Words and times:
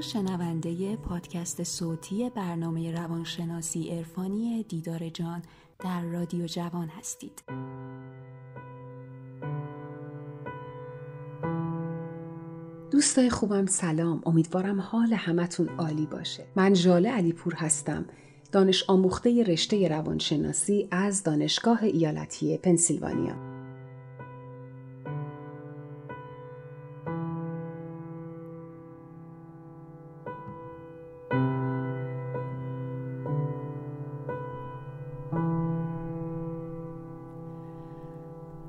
شنونده 0.00 0.96
پادکست 0.96 1.62
صوتی 1.62 2.30
برنامه 2.30 2.92
روانشناسی 2.92 3.90
عرفانی 3.90 4.62
دیدار 4.62 5.08
جان 5.08 5.42
در 5.78 6.02
رادیو 6.02 6.46
جوان 6.46 6.88
هستید. 6.88 7.42
دوستای 12.90 13.30
خوبم 13.30 13.66
سلام. 13.66 14.22
امیدوارم 14.26 14.80
حال 14.80 15.12
همتون 15.12 15.68
عالی 15.68 16.06
باشه. 16.06 16.46
من 16.56 16.74
ژاله 16.74 17.10
علیپور 17.10 17.54
هستم. 17.54 18.04
دانش 18.52 18.84
آموخته 18.88 19.42
رشته 19.42 19.88
روانشناسی 19.88 20.88
از 20.90 21.22
دانشگاه 21.22 21.82
ایالتی 21.82 22.58
پنسیلوانیا. 22.58 23.55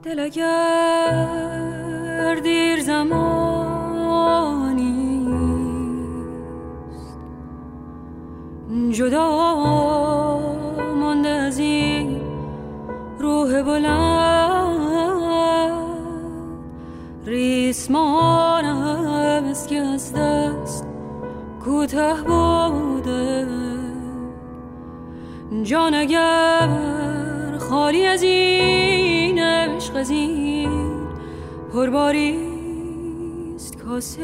دل 0.08 0.20
اگر 0.20 1.56
دیر 2.44 2.82
زمانی 2.82 3.28
جدا 8.92 10.40
مانده 10.96 11.30
از 11.30 11.60
این 11.60 12.22
روح 13.20 13.62
بلند 13.62 14.78
ریسمانم 17.26 18.78
است 19.50 19.68
که 19.68 19.78
از 19.78 20.14
دست 20.14 20.88
کوته 21.64 22.14
بوده. 22.28 23.48
جان 25.64 25.94
اگر 25.94 26.70
خالی 27.60 28.06
از 28.06 28.22
این 28.24 29.07
این 29.98 31.08
پرباریست 31.74 32.58
کاسه 33.78 34.24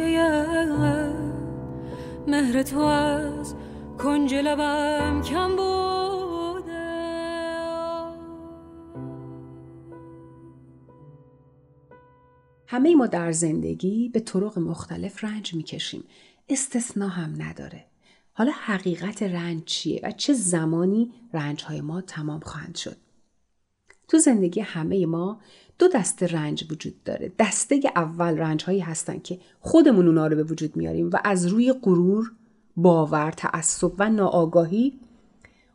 مهر 2.27 2.63
تو 2.63 2.79
از 2.79 3.55
کنج 3.97 4.33
لبم 4.33 5.21
کم 5.21 5.49
بوده. 5.55 5.63
همه 12.67 12.95
ما 12.95 13.07
در 13.07 13.31
زندگی 13.31 14.09
به 14.09 14.19
طرق 14.19 14.59
مختلف 14.59 15.23
رنج 15.23 15.53
می‌کشیم. 15.53 16.03
استثنا 16.49 17.07
هم 17.07 17.41
نداره. 17.41 17.85
حالا 18.33 18.51
حقیقت 18.51 19.23
رنج 19.23 19.63
چیه 19.63 20.01
و 20.03 20.11
چه 20.11 20.33
زمانی 20.33 21.11
رنج 21.33 21.63
های 21.63 21.81
ما 21.81 22.01
تمام 22.01 22.39
خواهند 22.39 22.75
شد؟ 22.75 23.02
تو 24.07 24.17
زندگی 24.17 24.61
همه 24.61 25.05
ما 25.05 25.39
دو 25.79 25.87
دسته 25.87 26.27
رنج 26.27 26.65
وجود 26.71 27.03
داره. 27.03 27.31
دسته 27.39 27.81
اول 27.95 28.37
رنج 28.37 28.63
هایی 28.63 28.79
هستن 28.79 29.19
که 29.19 29.39
خودمون 29.59 30.07
اونا 30.07 30.27
رو 30.27 30.35
به 30.35 30.43
وجود 30.43 30.75
میاریم 30.75 31.09
و 31.13 31.17
از 31.23 31.45
روی 31.45 31.73
غرور 31.73 32.31
باور 32.77 33.31
تعصب 33.31 33.91
و 33.99 34.09
ناآگاهی 34.09 34.93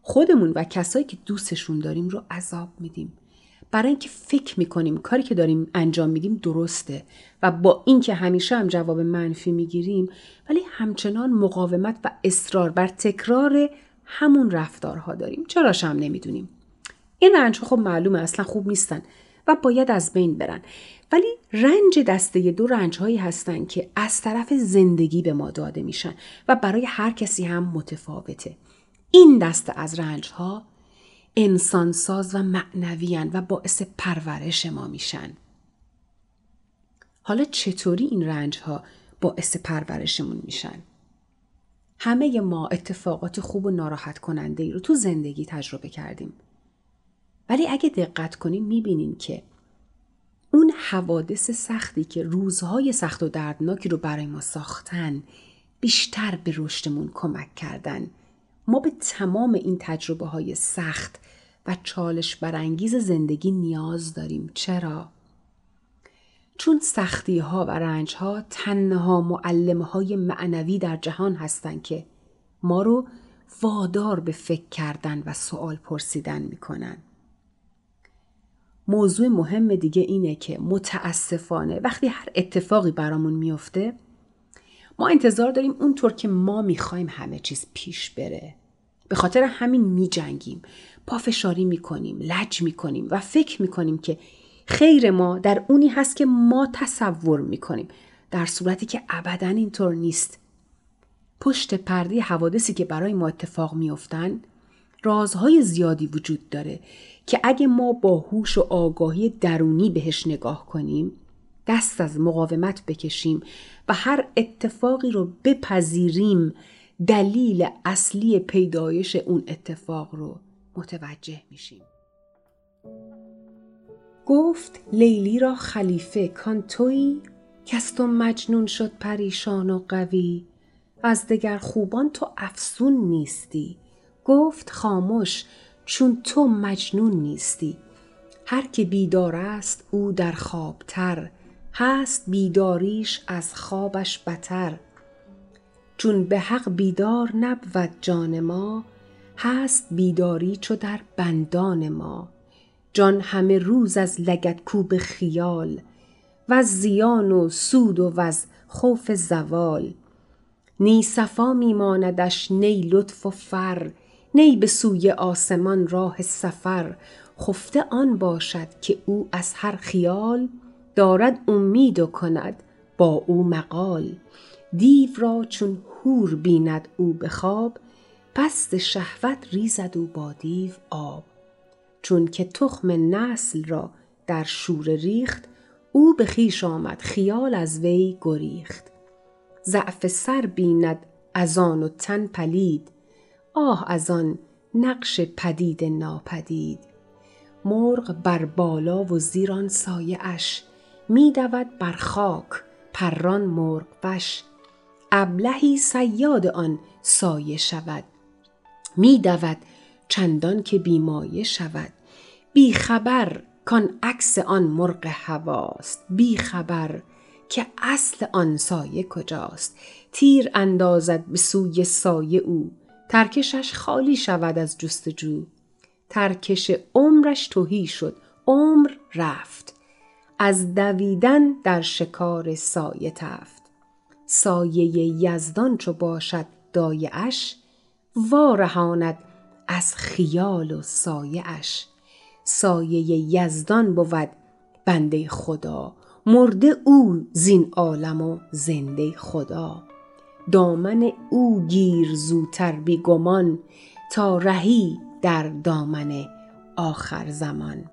خودمون 0.03 0.53
و 0.55 0.65
کسایی 0.65 1.05
که 1.05 1.17
دوستشون 1.27 1.79
داریم 1.79 2.09
رو 2.09 2.23
عذاب 2.31 2.69
میدیم. 2.79 3.13
برای 3.71 3.89
اینکه 3.89 4.09
فکر 4.09 4.59
می‌کنیم 4.59 4.99
کاری 4.99 5.23
که 5.23 5.35
داریم 5.35 5.71
انجام 5.75 6.11
میدیم 6.11 6.35
درسته 6.35 7.03
و 7.43 7.51
با 7.51 7.83
اینکه 7.87 8.15
همیشه 8.15 8.57
هم 8.57 8.67
جواب 8.67 9.01
منفی 9.01 9.53
می‌گیریم 9.53 10.09
ولی 10.51 10.61
همچنان 10.71 11.33
مقاومت 11.33 11.99
و 12.05 12.11
اصرار 12.25 12.71
بر 12.71 12.89
تکرار 12.89 13.71
همون 14.05 14.51
رفتارها 14.51 15.15
داریم. 15.15 15.45
چراش 15.49 15.85
هم 15.85 15.97
نمی‌دونیم؟ 15.97 16.49
این 17.19 17.33
رنج 17.37 17.59
خب 17.59 17.79
معلومه 17.79 18.19
اصلا 18.19 18.45
خوب 18.45 18.69
نیستن 18.69 19.03
و 19.47 19.57
باید 19.63 19.91
از 19.91 20.13
بین 20.13 20.39
برن. 20.39 20.61
ولی 21.13 21.37
رنج 21.53 21.99
دسته 22.07 22.53
دو 22.53 22.67
رنج 22.67 22.99
هایی 22.99 23.17
هستن 23.17 23.65
که 23.65 23.91
از 23.97 24.21
طرف 24.21 24.53
زندگی 24.55 25.23
به 25.23 25.33
ما 25.33 25.51
داده 25.51 25.83
میشن 25.83 26.15
و 26.49 26.57
برای 26.57 26.85
هر 26.85 27.11
کسی 27.11 27.45
هم 27.45 27.65
متفاوته. 27.65 28.57
این 29.11 29.39
دسته 29.39 29.73
از 29.77 29.99
رنج 29.99 30.31
ها 30.31 30.63
انسانساز 31.37 32.35
و 32.35 32.43
معنویان 32.43 33.31
و 33.33 33.41
باعث 33.41 33.83
پرورش 33.99 34.67
ما 34.67 34.89
میشن. 34.89 35.33
حالا 37.23 37.45
چطوری 37.45 38.05
این 38.05 38.27
رنج 38.27 38.59
ها 38.59 38.83
باعث 39.21 39.57
پرورشمون 39.57 40.41
میشن؟ 40.45 40.83
همه 42.01 42.41
ما 42.41 42.69
اتفاقات 42.69 43.41
خوب 43.41 43.67
و 43.67 43.71
ناراحت 43.71 44.19
کننده 44.19 44.63
ای 44.63 44.73
رو 44.73 44.81
تو 44.81 44.95
زندگی 44.95 45.45
تجربه 45.45 45.89
کردیم. 45.89 46.33
ولی 47.49 47.69
اگه 47.69 47.89
دقت 47.89 48.37
کنیم 48.37 48.65
می‌بینیم 48.65 49.17
که 49.17 49.43
اون 50.51 50.73
حوادث 50.91 51.51
سختی 51.51 52.05
که 52.05 52.23
روزهای 52.23 52.93
سخت 52.93 53.23
و 53.23 53.29
دردناکی 53.29 53.89
رو 53.89 53.97
برای 53.97 54.27
ما 54.27 54.41
ساختن 54.41 55.23
بیشتر 55.81 56.39
به 56.45 56.55
رشدمون 56.57 57.11
کمک 57.15 57.55
کردن 57.55 58.11
ما 58.69 58.81
به 58.81 58.93
تمام 59.01 59.55
این 59.55 59.77
تجربه 59.81 60.27
های 60.27 60.55
سخت 60.55 61.21
و 61.67 61.77
چالش 61.83 62.37
برانگیز 62.37 62.95
زندگی 62.97 63.51
نیاز 63.51 64.15
داریم 64.15 64.51
چرا؟ 64.55 65.09
چون 66.59 66.79
سختی 66.79 67.39
ها 67.39 67.65
و 67.65 67.71
رنج 67.71 68.15
ها 68.15 68.45
تنها 68.51 69.21
معلم 69.21 69.83
های 69.83 70.17
معنوی 70.17 70.79
در 70.79 70.97
جهان 70.97 71.35
هستند 71.35 71.83
که 71.83 72.07
ما 72.63 72.83
رو 72.83 73.07
وادار 73.63 74.21
به 74.21 74.33
فکر 74.33 74.69
کردن 74.71 75.23
و 75.27 75.33
سوال 75.33 75.77
پرسیدن 75.77 76.43
می‌کنن. 76.43 76.97
موضوع 78.89 79.29
مهم 79.29 79.75
دیگه 79.75 80.03
اینه 80.03 80.35
که 80.35 80.59
متاسفانه 80.59 81.81
وقتی 81.81 82.07
هر 82.07 82.29
اتفاقی 82.35 82.91
برامون 82.91 83.35
میفته 83.35 83.93
ما 84.99 85.09
انتظار 85.09 85.53
داریم 85.53 85.75
اونطور 85.81 86.13
که 86.13 86.29
ما 86.29 86.63
می‌خوایم 86.63 87.07
همه 87.11 87.39
چیز 87.39 87.67
پیش 87.75 88.11
بره. 88.11 88.55
به 89.09 89.17
خاطر 89.17 89.43
همین 89.43 89.85
میجنگیم 89.85 90.63
پافشاری 91.07 91.65
می‌کنیم 91.65 92.19
لج 92.21 92.63
می‌کنیم 92.63 93.09
و 93.11 93.21
فکر 93.21 93.63
می‌کنیم 93.63 93.99
که 93.99 94.19
خیر 94.67 95.11
ما 95.11 95.39
در 95.39 95.65
اونی 95.69 95.89
هست 95.89 96.17
که 96.17 96.27
ما 96.27 96.69
تصور 96.73 97.41
می‌کنیم 97.41 97.89
در 98.31 98.47
صورتی 98.47 98.87
که 98.87 99.03
ابدا 99.09 99.49
اینطور 99.49 99.95
نیست. 99.95 100.39
پشت 101.41 101.75
پرده 101.75 102.21
حوادثی 102.21 102.75
که 102.75 102.85
برای 102.85 103.15
ما 103.15 103.29
اتفاق 103.29 103.75
میافتند 103.75 104.47
رازهای 105.03 105.63
زیادی 105.63 106.07
وجود 106.07 106.49
داره. 106.49 106.81
که 107.29 107.41
اگه 107.45 107.67
ما 107.67 107.93
با 107.93 108.19
هوش 108.19 108.59
و 108.59 108.67
آگاهی 108.71 109.29
درونی 109.29 109.91
بهش 109.91 110.27
نگاه 110.27 110.67
کنیم 110.67 111.13
دست 111.67 112.01
از 112.01 112.21
مقاومت 112.21 112.83
بکشیم 112.87 113.41
و 113.89 113.95
هر 113.95 114.29
اتفاقی 114.37 115.11
رو 115.11 115.33
بپذیریم 115.45 116.55
دلیل 117.07 117.69
اصلی 117.85 118.39
پیدایش 118.39 119.17
اون 119.17 119.45
اتفاق 119.49 120.15
رو 120.15 120.41
متوجه 120.77 121.43
میشیم. 121.51 121.83
گفت 124.27 124.81
لیلی 124.93 125.39
را 125.39 125.55
خلیفه 125.55 126.29
کان 126.29 126.63
تویی 126.63 127.23
کس 127.67 128.01
مجنون 128.01 128.67
شد 128.67 128.93
پریشان 129.01 129.71
و 129.71 129.85
قوی. 129.89 130.47
از 131.03 131.27
دگر 131.27 131.59
خوبان 131.59 132.11
تو 132.11 132.31
افسون 132.37 132.93
نیستی. 132.93 133.77
گفت 134.25 134.71
خاموش 134.71 135.45
چون 135.89 136.21
تو 136.25 136.49
مجنون 136.49 137.13
نیستی. 137.13 137.77
هر 138.47 138.67
که 138.73 138.85
بیدار 138.85 139.37
است 139.37 139.85
او 139.91 140.13
در 140.13 140.33
خوابتر 140.33 141.31
هست 141.75 142.25
بیداریش 142.27 143.21
از 143.27 143.55
خوابش 143.55 144.23
بتر. 144.27 144.79
چون 145.97 146.25
به 146.25 146.39
حق 146.39 146.71
بیدار 146.71 147.37
نبود 147.37 147.91
جان 148.01 148.41
ما 148.41 148.85
هست 149.37 149.87
بیداری 149.91 150.57
چو 150.57 150.77
در 150.77 151.01
بندان 151.17 151.89
ما. 151.89 152.29
جان 152.93 153.21
همه 153.21 153.59
روز 153.59 153.97
از 153.97 154.21
لگت 154.21 154.65
کوب 154.65 154.97
خیال 154.97 155.81
و 156.49 156.55
از 156.55 156.67
زیان 156.67 157.33
و 157.33 157.49
سود 157.49 158.01
و 158.01 158.21
از 158.21 158.47
خوف 158.67 159.15
زوال. 159.15 159.95
نی 160.81 161.03
صفا 161.03 161.53
میماندش 161.53 162.51
نی 162.51 162.83
لطف 162.83 163.27
و 163.27 163.31
فر 163.31 163.91
نی 164.35 164.57
به 164.57 164.67
سوی 164.67 165.11
آسمان 165.11 165.89
راه 165.89 166.23
سفر 166.23 166.97
خفته 167.41 167.85
آن 167.91 168.19
باشد 168.19 168.69
که 168.81 168.99
او 169.07 169.29
از 169.33 169.53
هر 169.57 169.77
خیال 169.77 170.49
دارد 170.97 171.39
امید 171.49 171.99
و 171.99 172.07
کند 172.07 172.63
با 172.99 173.25
او 173.27 173.45
مقال. 173.45 174.17
دیو 174.77 175.11
را 175.19 175.45
چون 175.49 175.79
هور 176.05 176.35
بیند 176.35 176.89
او 176.97 177.13
به 177.13 177.29
خواب 177.29 177.79
پس 178.35 178.75
شهوت 178.75 179.39
ریزد 179.53 179.99
او 179.99 180.07
با 180.07 180.33
دیو 180.33 180.73
آب. 180.91 181.25
چون 182.03 182.27
که 182.27 182.45
تخم 182.45 183.15
نسل 183.15 183.65
را 183.65 183.91
در 184.27 184.45
شور 184.45 184.85
ریخت 184.85 185.45
او 185.93 186.15
به 186.15 186.25
خیش 186.25 186.65
آمد 186.65 187.01
خیال 187.03 187.55
از 187.55 187.81
وی 187.81 188.19
گریخت. 188.21 188.85
ضعف 189.65 190.07
سر 190.07 190.41
بیند 190.41 190.99
از 191.35 191.59
آن 191.59 191.83
و 191.83 191.89
تن 191.89 192.27
پلید. 192.27 192.91
آه 193.55 193.85
از 193.87 194.11
آن 194.11 194.39
نقش 194.75 195.21
پدید 195.21 195.85
ناپدید. 195.85 196.79
مرغ 197.65 198.13
بر 198.13 198.45
بالا 198.45 199.05
و 199.05 199.19
زیران 199.19 199.69
سایه 199.69 200.19
اش 200.21 200.63
می 201.09 201.33
دود 201.33 201.79
بر 201.79 201.93
خاک 201.93 202.47
پران 202.93 203.41
مرغ 203.41 203.87
وش. 204.05 204.43
ابلهی 205.13 205.77
سیاد 205.77 206.47
آن 206.47 206.79
سایه 207.03 207.57
شود 207.57 208.05
می 208.97 209.19
دود 209.19 209.57
چندان 210.09 210.63
که 210.63 210.79
بیمایه 210.79 211.43
شود. 211.43 211.93
بی 212.53 212.73
خبر 212.73 213.43
کان 213.65 213.99
عکس 214.03 214.39
آن 214.39 214.63
مرغ 214.63 215.07
هواست 215.07 216.05
بی 216.11 216.37
خبر 216.37 217.03
که 217.49 217.67
اصل 217.83 218.27
آن 218.33 218.57
سایه 218.57 219.03
کجاست. 219.03 219.77
تیر 220.13 220.51
اندازد 220.55 221.25
به 221.25 221.37
سوی 221.37 221.85
سایه 221.85 222.41
او 222.41 222.71
ترکشش 223.09 223.75
خالی 223.75 224.17
شود 224.17 224.59
از 224.59 224.79
جستجو. 224.79 225.43
ترکش 226.09 226.71
عمرش 226.95 227.49
توهی 227.49 227.87
شد 227.87 228.17
عمر 228.47 228.91
رفت. 229.15 229.75
از 230.39 230.75
دویدن 230.75 231.53
در 231.65 231.81
شکار 231.81 232.55
سایه 232.55 233.11
تفت. 233.11 233.63
سایه 234.27 234.97
یزدان 234.97 235.77
چو 235.77 235.93
باشد 235.93 236.47
دایه 236.73 237.11
اش 237.13 237.57
وارهاند 238.17 239.19
از 239.69 239.95
خیال 239.95 240.71
و 240.71 240.83
سایه 240.83 241.43
اش 241.47 241.87
سایه 242.45 243.01
یزدان 243.35 243.95
بود 243.95 244.31
بنده 244.85 245.29
خدا 245.29 245.93
مرده 246.27 246.77
او 246.85 247.27
زین 247.33 247.69
عالم 247.73 248.21
و 248.23 248.39
زنده 248.53 249.13
خدا. 249.13 249.88
دامن 250.53 251.13
او 251.31 251.67
گیر 251.67 252.15
زوتر 252.15 252.73
بی 252.73 252.97
گمان 252.97 253.59
تا 254.13 254.39
رهی 254.39 255.01
در 255.23 255.49
دامن 255.49 256.27
آخر 256.77 257.31
زمان. 257.31 257.91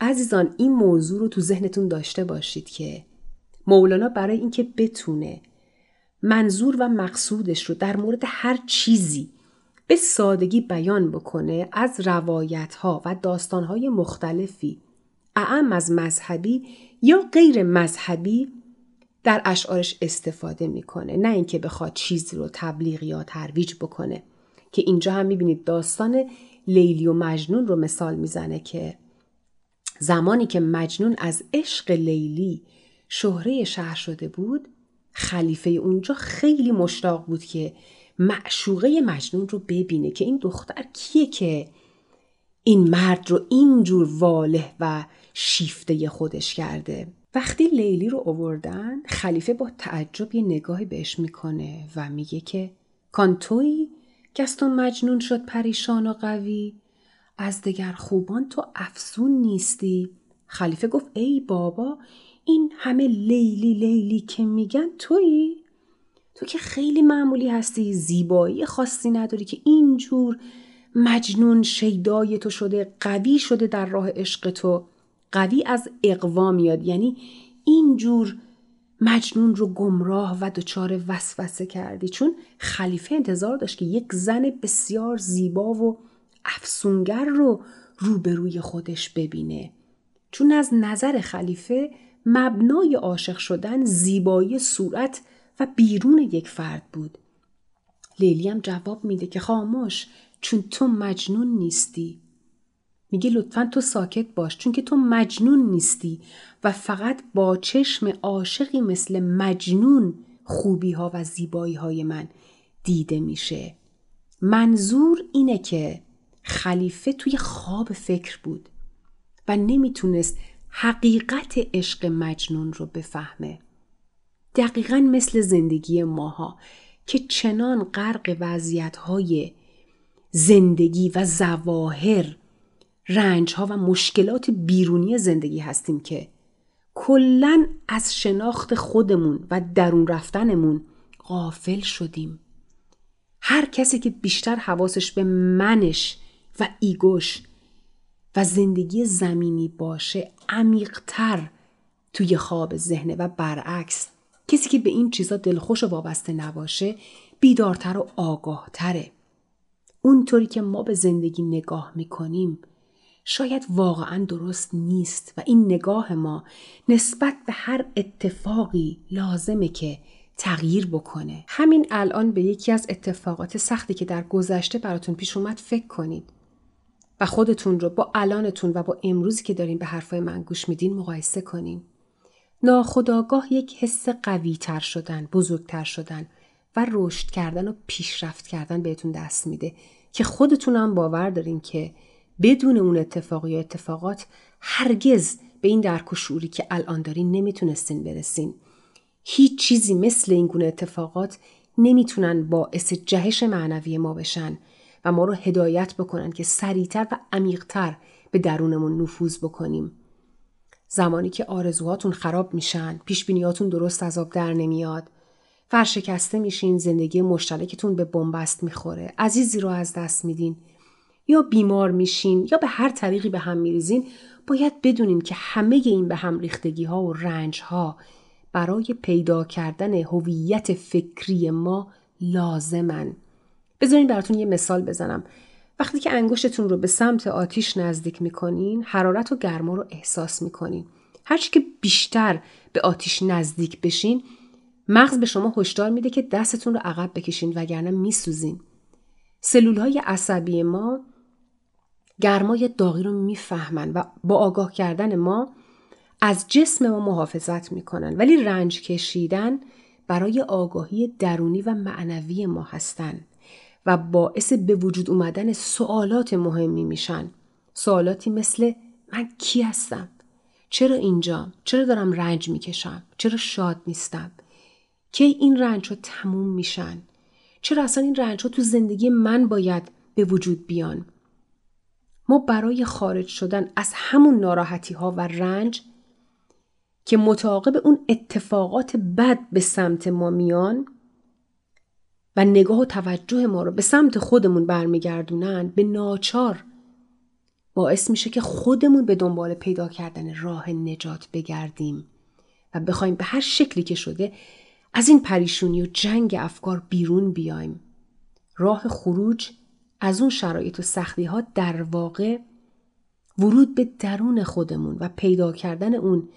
عزیزان 0.00 0.54
این 0.56 0.72
موضوع 0.72 1.20
رو 1.20 1.28
تو 1.28 1.40
ذهنتون 1.40 1.88
داشته 1.88 2.24
باشید 2.24 2.68
که 2.68 3.04
مولانا 3.66 4.08
برای 4.08 4.36
اینکه 4.36 4.62
بتونه 4.76 5.40
منظور 6.22 6.76
و 6.80 6.88
مقصودش 6.88 7.64
رو 7.64 7.74
در 7.74 7.96
مورد 7.96 8.22
هر 8.24 8.58
چیزی 8.66 9.30
به 9.86 9.96
سادگی 9.96 10.60
بیان 10.60 11.10
بکنه 11.10 11.68
از 11.72 12.00
روایت 12.04 12.74
ها 12.74 13.02
و 13.04 13.16
داستان 13.22 13.64
های 13.64 13.88
مختلفی 13.88 14.83
اعم 15.36 15.72
از 15.72 15.90
مذهبی 15.90 16.62
یا 17.02 17.24
غیر 17.32 17.62
مذهبی 17.62 18.48
در 19.24 19.42
اشعارش 19.44 19.96
استفاده 20.02 20.66
می‌کنه 20.66 21.16
نه 21.16 21.28
اینکه 21.28 21.58
بخواد 21.58 21.94
چیزی 21.94 22.36
رو 22.36 22.48
تبلیغ 22.52 23.02
یا 23.02 23.22
ترویج 23.22 23.74
بکنه 23.74 24.22
که 24.72 24.82
اینجا 24.86 25.12
هم 25.12 25.26
می‌بینید 25.26 25.64
داستان 25.64 26.30
لیلی 26.68 27.06
و 27.06 27.12
مجنون 27.12 27.66
رو 27.66 27.76
مثال 27.76 28.14
می‌زنه 28.14 28.58
که 28.58 28.98
زمانی 29.98 30.46
که 30.46 30.60
مجنون 30.60 31.14
از 31.18 31.44
عشق 31.54 31.90
لیلی 31.90 32.62
شهره 33.08 33.64
شهر 33.64 33.94
شده 33.94 34.28
بود 34.28 34.68
خلیفه 35.12 35.70
اونجا 35.70 36.14
خیلی 36.14 36.72
مشتاق 36.72 37.26
بود 37.26 37.44
که 37.44 37.72
معشوقه 38.18 39.00
مجنون 39.00 39.48
رو 39.48 39.58
ببینه 39.58 40.10
که 40.10 40.24
این 40.24 40.38
دختر 40.42 40.84
کیه 40.92 41.26
که 41.26 41.68
این 42.62 42.90
مرد 42.90 43.30
رو 43.30 43.40
اینجور 43.48 44.08
واله 44.18 44.74
و 44.80 45.04
شیفته 45.34 46.08
خودش 46.08 46.54
کرده. 46.54 47.06
وقتی 47.34 47.68
لیلی 47.68 48.08
رو 48.08 48.22
آوردن 48.26 49.02
خلیفه 49.06 49.54
با 49.54 49.70
تعجب 49.78 50.34
یه 50.34 50.42
نگاهی 50.42 50.84
بهش 50.84 51.18
می‌کنه 51.18 51.88
و 51.96 52.10
میگه 52.10 52.40
که 52.40 52.70
کانتوی 53.12 53.88
گستون 54.36 54.74
مجنون 54.74 55.20
شد 55.20 55.46
پریشان 55.46 56.06
و 56.06 56.12
قوی. 56.12 56.74
از 57.38 57.62
دگر 57.62 57.92
خوبان 57.92 58.48
تو 58.48 58.66
افسون 58.74 59.30
نیستی. 59.30 60.10
خلیفه 60.46 60.88
گفت 60.88 61.06
ای 61.14 61.40
بابا 61.40 61.98
این 62.44 62.72
همه 62.76 63.08
لیلی 63.08 63.74
لیلی 63.74 64.20
که 64.20 64.44
میگن 64.44 64.88
تویی؟ 64.98 65.56
تو 66.34 66.46
که 66.46 66.58
خیلی 66.58 67.02
معمولی 67.02 67.48
هستی 67.48 67.94
زیبایی 67.94 68.66
خاصی 68.66 69.10
نداری 69.10 69.44
که 69.44 69.58
اینجور 69.64 70.38
مجنون 70.94 71.62
شیدای 71.62 72.38
تو 72.38 72.50
شده 72.50 72.94
قوی 73.00 73.38
شده 73.38 73.66
در 73.66 73.86
راه 73.86 74.10
عشق 74.10 74.50
تو. 74.50 74.84
قوی 75.34 75.64
از 75.66 75.88
اقوا 76.02 76.52
میاد. 76.52 76.82
یعنی 76.82 77.16
اینجور 77.64 78.36
مجنون 79.00 79.56
رو 79.56 79.66
گمراه 79.66 80.38
و 80.40 80.50
دچار 80.50 81.00
وسوسه 81.08 81.66
کردی. 81.66 82.08
چون 82.08 82.34
خلیفه 82.58 83.14
انتظار 83.14 83.56
داشت 83.56 83.78
که 83.78 83.84
یک 83.84 84.12
زن 84.12 84.52
بسیار 84.62 85.16
زیبا 85.16 85.72
و 85.72 85.98
افسونگر 86.44 87.24
رو 87.24 87.60
روبروی 87.98 88.60
خودش 88.60 89.10
ببینه. 89.10 89.70
چون 90.30 90.52
از 90.52 90.74
نظر 90.74 91.20
خلیفه 91.20 91.90
مبنای 92.26 92.94
عاشق 92.94 93.36
شدن 93.36 93.84
زیبایی 93.84 94.58
صورت 94.58 95.20
و 95.60 95.66
بیرون 95.76 96.18
یک 96.18 96.48
فرد 96.48 96.82
بود. 96.92 97.18
لیلی 98.18 98.48
هم 98.48 98.60
جواب 98.60 99.04
میده 99.04 99.26
که 99.26 99.40
خاموش 99.40 100.06
چون 100.40 100.64
تو 100.70 100.86
مجنون 100.88 101.46
نیستی. 101.46 102.23
میگه 103.14 103.30
لطفا 103.30 103.68
تو 103.72 103.80
ساکت 103.80 104.26
باش 104.34 104.58
چون 104.58 104.72
که 104.72 104.82
تو 104.82 104.96
مجنون 104.96 105.70
نیستی 105.70 106.20
و 106.64 106.72
فقط 106.72 107.22
با 107.34 107.56
چشم 107.56 108.12
عاشقی 108.22 108.80
مثل 108.80 109.20
مجنون 109.20 110.14
خوبی 110.44 110.92
ها 110.92 111.10
و 111.14 111.24
زیبایی 111.24 111.74
های 111.74 112.04
من 112.04 112.28
دیده 112.84 113.20
میشه 113.20 113.74
منظور 114.40 115.18
اینه 115.32 115.58
که 115.58 116.02
خلیفه 116.42 117.12
توی 117.12 117.36
خواب 117.36 117.92
فکر 117.92 118.38
بود 118.42 118.68
و 119.48 119.56
نمی‌تونست 119.56 120.38
حقیقت 120.68 121.54
عشق 121.74 122.06
مجنون 122.06 122.72
رو 122.72 122.86
بفهمه. 122.86 123.58
دقیقا 124.54 124.96
مثل 124.96 125.40
زندگی 125.40 126.02
ماها 126.02 126.58
که 127.06 127.18
چنان 127.18 127.84
غرق 127.84 128.36
وضعیت 128.40 128.96
های 128.96 129.52
زندگی 130.30 131.08
و 131.14 131.24
زواهر 131.24 132.36
رنج 133.08 133.54
ها 133.54 133.66
و 133.66 133.76
مشکلات 133.76 134.50
بیرونی 134.50 135.18
زندگی 135.18 135.58
هستیم 135.58 136.00
که 136.00 136.28
کلا 136.94 137.66
از 137.88 138.16
شناخت 138.16 138.74
خودمون 138.74 139.46
و 139.50 139.60
درون 139.74 140.06
رفتنمون 140.06 140.82
غافل 141.24 141.80
شدیم. 141.80 142.40
هر 143.40 143.64
کسی 143.64 143.98
که 143.98 144.10
بیشتر 144.10 144.56
حواسش 144.56 145.12
به 145.12 145.24
منش 145.24 146.18
و 146.60 146.68
ایگوش 146.80 147.42
و 148.36 148.44
زندگی 148.44 149.04
زمینی 149.04 149.68
باشه 149.68 150.30
عمیقتر 150.48 151.50
توی 152.12 152.36
خواب 152.36 152.76
ذهنه 152.76 153.16
و 153.16 153.28
برعکس 153.28 154.08
کسی 154.48 154.68
که 154.68 154.78
به 154.78 154.90
این 154.90 155.10
چیزا 155.10 155.36
دلخوش 155.36 155.84
و 155.84 155.88
وابسته 155.88 156.32
نباشه 156.32 156.96
بیدارتر 157.40 157.98
و 157.98 158.06
آگاهتره 158.16 159.10
اونطوری 160.02 160.46
که 160.46 160.62
ما 160.62 160.82
به 160.82 160.94
زندگی 160.94 161.42
نگاه 161.42 161.92
می‌کنیم 161.94 162.58
شاید 163.24 163.66
واقعا 163.68 164.24
درست 164.24 164.74
نیست 164.74 165.34
و 165.36 165.42
این 165.46 165.64
نگاه 165.64 166.12
ما 166.12 166.44
نسبت 166.88 167.36
به 167.46 167.52
هر 167.52 167.84
اتفاقی 167.96 169.00
لازمه 169.10 169.68
که 169.68 169.98
تغییر 170.36 170.86
بکنه 170.86 171.44
همین 171.48 171.86
الان 171.90 172.32
به 172.32 172.42
یکی 172.42 172.72
از 172.72 172.86
اتفاقات 172.88 173.58
سختی 173.58 173.94
که 173.94 174.04
در 174.04 174.22
گذشته 174.22 174.78
براتون 174.78 175.14
پیش 175.14 175.36
اومد 175.36 175.56
فکر 175.58 175.86
کنید 175.86 176.30
و 177.20 177.26
خودتون 177.26 177.80
رو 177.80 177.90
با 177.90 178.10
الانتون 178.14 178.72
و 178.74 178.82
با 178.82 178.98
امروزی 179.02 179.42
که 179.42 179.54
دارین 179.54 179.78
به 179.78 179.86
حرفای 179.86 180.20
من 180.20 180.42
گوش 180.42 180.68
میدین 180.68 180.94
مقایسه 180.94 181.40
کنین. 181.40 181.82
ناخداگاه 182.62 183.52
یک 183.52 183.76
حس 183.78 184.08
قوی 184.08 184.56
تر 184.56 184.80
شدن، 184.80 185.28
بزرگتر 185.32 185.84
شدن 185.84 186.26
و 186.76 186.86
رشد 186.92 187.30
کردن 187.30 187.68
و 187.68 187.74
پیشرفت 187.86 188.46
کردن 188.46 188.82
بهتون 188.82 189.12
دست 189.12 189.46
میده 189.46 189.72
که 190.12 190.24
خودتون 190.24 190.76
هم 190.76 190.94
باور 190.94 191.30
دارین 191.30 191.60
که 191.60 191.94
بدون 192.42 192.76
اون 192.76 192.96
اتفاق 192.96 193.46
یا 193.46 193.60
اتفاقات 193.60 194.26
هرگز 194.60 195.36
به 195.60 195.68
این 195.68 195.80
درک 195.80 196.12
و 196.12 196.16
شعوری 196.16 196.48
که 196.48 196.66
الان 196.70 197.02
دارین 197.02 197.30
نمی‌تونستین 197.30 198.04
برسین. 198.04 198.54
هیچ 199.24 199.58
چیزی 199.58 199.94
مثل 199.94 200.32
این 200.32 200.46
گونه 200.46 200.64
اتفاقات 200.64 201.38
نمی‌تونن 201.78 202.48
باعث 202.48 202.92
جهش 202.92 203.42
معنوی 203.42 203.98
ما 203.98 204.14
بشن 204.14 204.58
و 205.04 205.12
ما 205.12 205.24
رو 205.24 205.32
هدایت 205.32 205.94
بکنن 205.94 206.32
که 206.32 206.42
سریعتر 206.44 207.06
و 207.12 207.18
عمیقتر 207.32 207.96
به 208.30 208.38
درونمون 208.38 209.02
نفوذ 209.02 209.38
بکنیم. 209.38 209.92
زمانی 210.88 211.30
که 211.30 211.44
آرزوهاتون 211.44 212.12
خراب 212.12 212.54
میشن، 212.54 213.00
پیش 213.04 213.24
بینیاتون 213.24 213.68
درست 213.68 214.02
از 214.02 214.18
آب 214.18 214.32
در 214.32 214.54
نمیاد، 214.54 215.10
فرشکسته 215.68 216.38
میشین، 216.38 216.78
زندگی 216.78 217.22
مشترکتون 217.22 217.96
به 217.96 218.04
بنبست 218.04 218.62
می‌خوره، 218.62 219.14
عزیزی 219.18 219.60
رو 219.60 219.68
از 219.68 219.92
دست 219.92 220.24
میدین 220.24 220.56
یا 221.26 221.42
بیمار 221.42 221.90
میشین 221.90 222.48
یا 222.52 222.58
به 222.58 222.66
هر 222.66 222.88
طریقی 222.88 223.28
به 223.28 223.38
هم 223.38 223.56
میریزین، 223.56 224.06
باید 224.46 224.82
بدونین 224.82 225.20
که 225.20 225.34
همه 225.34 225.82
این 225.84 226.08
به 226.08 226.16
هم 226.16 226.38
ریختگی 226.38 226.84
ها 226.84 227.02
و 227.02 227.12
رنج 227.12 227.60
ها 227.60 227.96
برای 228.52 228.84
پیدا 229.02 229.44
کردن 229.44 229.94
هویت 229.94 230.72
فکری 230.72 231.50
ما 231.50 231.88
لازمن. 232.20 233.16
بذارین 233.80 234.06
براتون 234.06 234.38
یه 234.38 234.46
مثال 234.46 234.82
بزنم. 234.82 235.24
وقتی 235.80 235.98
که 235.98 236.12
انگشتتون 236.12 236.68
رو 236.68 236.76
به 236.76 236.86
سمت 236.86 237.26
آتیش 237.26 237.76
نزدیک 237.76 238.22
می‌کنین 238.22 238.82
حرارت 238.82 239.32
و 239.32 239.36
گرما 239.36 239.74
رو 239.74 239.84
احساس 239.90 240.42
می‌کنین. 240.42 240.86
هرچی 241.24 241.50
که 241.50 241.62
بیشتر 241.80 242.42
به 242.72 242.80
آتیش 242.80 243.22
نزدیک 243.22 243.80
بشین 243.80 244.22
مغز 244.88 245.20
به 245.20 245.26
شما 245.26 245.52
هشدار 245.56 245.90
میده 245.90 246.10
که 246.10 246.22
دستتون 246.22 246.74
رو 246.74 246.80
عقب 246.84 247.10
بکشین 247.14 247.52
وگرنه 247.56 247.90
میسوزین. 247.90 248.60
سلول 249.40 249.78
های 249.78 250.02
عصبی 250.04 250.62
ما 250.62 251.00
گرمای 252.20 252.68
داغی 252.68 253.02
رو 253.02 253.12
می‌فهمن 253.12 253.92
و 253.92 254.02
با 254.24 254.36
آگاه 254.36 254.72
کردن 254.72 255.14
ما 255.14 255.48
از 256.20 256.44
جسم 256.48 256.88
ما 256.88 257.00
محافظت 257.00 257.72
می‌کنن. 257.72 258.16
ولی 258.16 258.44
رنج 258.44 258.82
کشیدن 258.82 259.60
برای 260.06 260.40
آگاهی 260.40 261.14
درونی 261.18 261.62
و 261.62 261.74
معنوی 261.74 262.46
ما 262.46 262.62
هستن 262.62 263.20
و 263.86 263.96
باعث 263.96 264.52
به 264.52 264.74
وجود 264.74 265.10
اومدن 265.10 265.52
سوالات 265.52 266.34
مهمی 266.34 266.84
میشن. 266.84 267.30
سوالاتی 267.74 268.30
مثل 268.30 268.72
من 269.12 269.28
کی 269.38 269.62
هستم؟ 269.62 270.08
چرا 270.70 270.96
اینجا 270.96 271.48
چرا 271.64 271.84
دارم 271.84 272.12
رنج 272.12 272.48
می‌کشم؟ 272.48 273.02
چرا 273.18 273.36
شاد 273.36 273.76
نیستم؟ 273.86 274.30
کی 275.12 275.24
این 275.24 275.56
رنج 275.56 275.88
ها 275.88 275.96
تموم 276.02 276.48
میشن؟ 276.48 277.02
چرا 277.62 277.84
اصلا 277.84 278.04
این 278.04 278.14
رنج 278.14 278.42
ها 278.42 278.48
تو 278.48 278.62
زندگی 278.62 279.08
من 279.08 279.48
باید 279.48 279.82
به 280.14 280.24
وجود 280.24 280.66
بیان؟ 280.66 281.06
ما 282.28 282.38
برای 282.38 282.84
خارج 282.84 283.26
شدن 283.26 283.70
از 283.76 283.90
همون 283.94 284.40
ناراحتی 284.40 284.94
ها 284.94 285.10
و 285.10 285.20
رنج 285.20 285.82
که 287.04 287.16
متعاقب 287.16 287.76
اون 287.84 287.98
اتفاقات 288.08 288.96
بد 288.96 289.38
به 289.52 289.60
سمت 289.60 290.08
ما 290.08 290.30
میان 290.30 290.86
و 292.36 292.44
نگاه 292.44 292.78
و 292.78 292.84
توجه 292.84 293.46
ما 293.46 293.62
رو 293.62 293.72
به 293.72 293.82
سمت 293.82 294.18
خودمون 294.18 294.66
برمیگردونن 294.66 295.68
به 295.68 295.82
ناچار 295.82 296.64
باعث 297.74 298.10
میشه 298.10 298.30
که 298.30 298.40
خودمون 298.40 299.06
به 299.06 299.14
دنبال 299.14 299.54
پیدا 299.54 299.88
کردن 299.88 300.34
راه 300.34 300.70
نجات 300.70 301.28
بگردیم 301.32 302.06
و 302.74 302.80
بخوایم 302.80 303.14
به 303.14 303.24
هر 303.24 303.40
شکلی 303.40 303.84
که 303.84 303.94
شده 303.94 304.32
از 304.94 305.08
این 305.08 305.22
پریشونی 305.22 305.82
و 305.82 305.86
جنگ 305.86 306.36
افکار 306.38 306.82
بیرون 306.88 307.32
بیایم. 307.32 307.80
راه 308.56 308.88
خروج 308.88 309.50
از 310.00 310.20
اون 310.20 310.30
شرایط 310.30 310.78
و 310.78 310.82
سختی 310.82 311.24
ها 311.24 311.40
در 311.54 311.82
واقع 311.82 312.38
ورود 313.38 313.74
به 313.74 313.88
درون 313.98 314.42
خودمون 314.42 314.96
و 315.00 315.08
پیدا 315.16 315.52
کردن 315.52 315.94
اون 315.94 316.28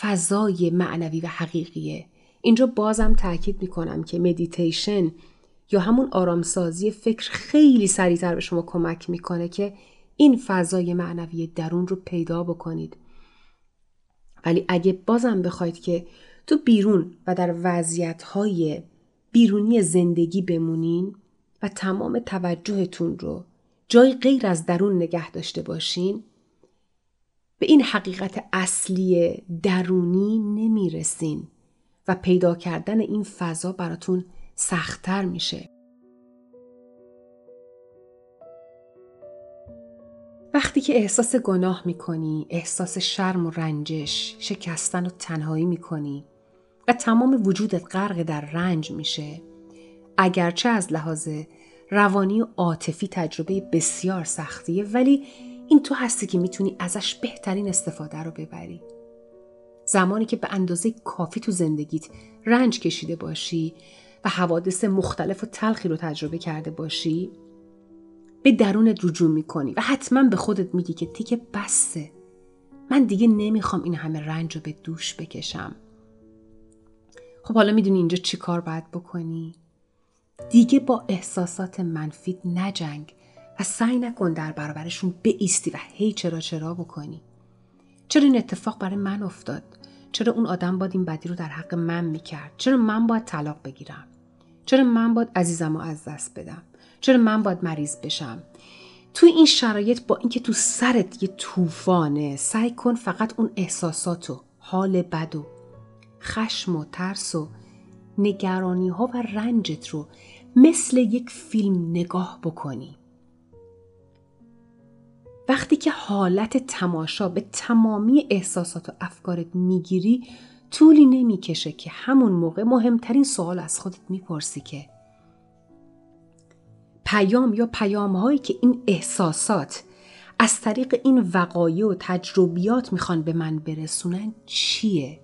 فضای 0.00 0.70
معنوی 0.70 1.20
و 1.20 1.26
حقیقیه. 1.26 2.06
اینجا 2.40 2.66
بازم 2.66 3.12
تاکید 3.12 3.62
می‌کنم 3.62 4.02
که 4.02 4.18
مدیتیشن 4.18 5.12
یا 5.70 5.80
همون 5.80 6.08
آرامسازی 6.12 6.90
فکر 6.90 7.30
خیلی 7.30 7.86
سریعتر 7.86 8.34
به 8.34 8.40
شما 8.40 8.62
کمک 8.62 9.10
می‌کنه 9.10 9.48
که 9.48 9.74
این 10.16 10.36
فضای 10.46 10.94
معنوی 10.94 11.46
درون 11.46 11.86
رو 11.86 11.96
پیدا 11.96 12.44
بکنید. 12.44 12.96
ولی 14.46 14.64
اگه 14.68 14.92
بازم 15.06 15.42
بخواید 15.42 15.80
که 15.80 16.06
تو 16.46 16.58
بیرون 16.64 17.14
و 17.26 17.34
در 17.34 17.54
وضعیت 17.62 18.24
بیرونی 19.32 19.82
زندگی 19.82 20.42
بمونین 20.42 21.14
و 21.62 21.68
تمام 21.68 22.18
توجهتون 22.18 23.18
رو 23.18 23.44
جای 23.88 24.14
غیر 24.14 24.46
از 24.46 24.66
درون 24.66 24.96
نگه 24.96 25.30
داشته 25.30 25.62
باشین 25.62 26.24
به 27.58 27.66
این 27.66 27.82
حقیقت 27.82 28.44
اصلی 28.52 29.42
درونی 29.62 30.38
نمی‌رسین 30.38 31.48
و 32.08 32.14
پیدا 32.14 32.54
کردن 32.54 33.00
این 33.00 33.22
فضا 33.22 33.72
براتون 33.72 34.24
سختتر 34.54 35.24
میشه. 35.24 35.68
وقتی 40.54 40.80
که 40.80 40.96
احساس 40.96 41.36
گناه 41.36 41.82
می‌کنی، 41.84 42.46
احساس 42.50 42.98
شرم 42.98 43.46
و 43.46 43.50
رنجش، 43.50 44.36
شکستن 44.38 45.06
و 45.06 45.10
تنهایی 45.10 45.64
می‌کنی 45.64 46.24
و 46.88 46.92
تمام 46.92 47.46
وجودت 47.46 47.96
غرق 47.96 48.22
در 48.22 48.40
رنج 48.40 48.90
میشه، 48.90 49.40
اگرچه 50.18 50.68
از 50.68 50.92
لحاظ 50.92 51.28
روانی 51.90 52.42
و 52.42 52.46
عاطفی 52.56 53.08
تجربه 53.08 53.60
بسیار 53.72 54.24
سختیه 54.24 54.84
ولی 54.84 55.26
این 55.68 55.82
تو 55.82 55.94
هستی 55.94 56.26
که 56.26 56.38
می‌تونی 56.38 56.76
ازش 56.78 57.14
بهترین 57.14 57.68
استفاده 57.68 58.18
رو 58.18 58.30
ببری. 58.30 58.82
زمانی 59.84 60.24
که 60.24 60.36
به 60.36 60.48
اندازه 60.50 60.90
کافی 61.04 61.40
تو 61.40 61.52
زندگیت 61.52 62.08
رنج 62.46 62.80
کشیده 62.80 63.16
باشی 63.16 63.74
و 64.24 64.28
حوادث 64.28 64.84
مختلف 64.84 65.44
و 65.44 65.46
تلخی 65.46 65.88
رو 65.88 65.96
تجربه 65.96 66.38
کرده 66.38 66.70
باشی 66.70 67.30
به 68.42 68.52
درونت 68.52 69.04
رجوع 69.04 69.30
می‌کنی 69.30 69.72
و 69.72 69.80
حتما 69.80 70.22
به 70.22 70.36
خودت 70.36 70.74
میگی 70.74 70.92
که 70.92 71.06
تیک 71.06 71.40
بسته 71.54 72.10
من 72.90 73.04
دیگه 73.04 73.26
نمی‌خوام 73.28 73.82
این 73.82 73.94
همه 73.94 74.20
رنج 74.20 74.56
رو 74.56 74.60
به 74.64 74.72
دوش 74.72 75.14
بکشم 75.14 75.76
خب 77.44 77.54
حالا 77.54 77.72
می‌دونی 77.72 77.98
اینجا 77.98 78.16
چی 78.16 78.36
کار 78.36 78.60
باید 78.60 78.90
بکنی؟ 78.90 79.54
دیگه 80.50 80.80
با 80.80 81.04
احساسات 81.08 81.80
منفی 81.80 82.38
نجنگ 82.44 83.14
و 83.60 83.64
سعی 83.64 83.98
نکن 83.98 84.32
در 84.32 84.52
برابرشون 84.52 85.14
ایستی 85.24 85.70
و 85.70 85.78
هی 85.92 86.12
چرا 86.12 86.40
چرا 86.40 86.74
بکنی. 86.74 87.22
چرا 88.08 88.22
این 88.22 88.36
اتفاق 88.36 88.78
برای 88.78 88.96
من 88.96 89.22
افتاد؟ 89.22 89.62
چرا 90.12 90.32
اون 90.32 90.46
آدم 90.46 90.78
باید 90.78 90.90
این 90.94 91.04
بدی 91.04 91.28
رو 91.28 91.34
در 91.34 91.48
حق 91.48 91.74
من 91.74 92.04
می‌کرد؟ 92.04 92.52
چرا 92.56 92.76
من 92.76 93.06
باید 93.06 93.24
طلاق 93.24 93.56
بگیرم؟ 93.64 94.04
چرا 94.66 94.84
من 94.84 95.14
باید 95.14 95.28
عزیزم 95.36 95.76
رو 95.76 95.80
از 95.82 96.04
دست 96.04 96.38
بدم؟ 96.38 96.62
چرا 97.00 97.18
من 97.18 97.42
باید 97.42 97.64
مریض 97.64 97.96
بشم؟ 97.96 98.42
تو 99.14 99.26
این 99.26 99.46
شرایط 99.46 100.06
با 100.06 100.16
اینکه 100.16 100.40
تو 100.40 100.52
سرت 100.52 101.22
یه 101.22 101.28
طوفانه 101.36 102.36
سعی 102.36 102.70
کن 102.70 102.94
فقط 102.94 103.34
اون 103.36 103.50
احساساتو 103.56 104.40
حال 104.58 105.02
بد 105.02 105.36
و 105.36 105.46
خشم 106.22 106.76
و 106.76 106.84
ترس 106.92 107.34
و 107.34 107.48
نگرانی 108.18 108.88
ها 108.88 109.10
و 109.14 109.22
رنجت 109.22 109.88
رو 109.88 110.06
مثل 110.56 110.96
یک 110.96 111.30
فیلم 111.30 111.90
نگاه 111.90 112.38
بکنی 112.42 112.96
وقتی 115.48 115.76
که 115.76 115.90
حالت 115.90 116.56
تماشا 116.66 117.28
به 117.28 117.40
تمامی 117.52 118.26
احساسات 118.30 118.88
و 118.88 118.92
افکارت 119.00 119.54
می‌گیری 119.54 120.26
طولی 120.70 121.06
نمی‌کشه 121.06 121.72
که 121.72 121.90
همون 121.92 122.32
موقع 122.32 122.62
مهمترین 122.62 123.24
سوال 123.24 123.58
از 123.58 123.80
خودت 123.80 124.00
می‌پرسی 124.08 124.60
که 124.60 124.86
پیام 127.04 127.54
یا 127.54 127.66
پیام 127.66 128.16
هایی 128.16 128.38
که 128.38 128.54
این 128.62 128.82
احساسات 128.86 129.82
از 130.38 130.60
طریق 130.60 131.00
این 131.04 131.30
وقایع 131.34 131.86
و 131.86 131.94
تجربیات 132.00 132.92
می‌خوان 132.92 133.22
به 133.22 133.32
من 133.32 133.58
برسونن 133.58 134.34
چیه؟ 134.46 135.21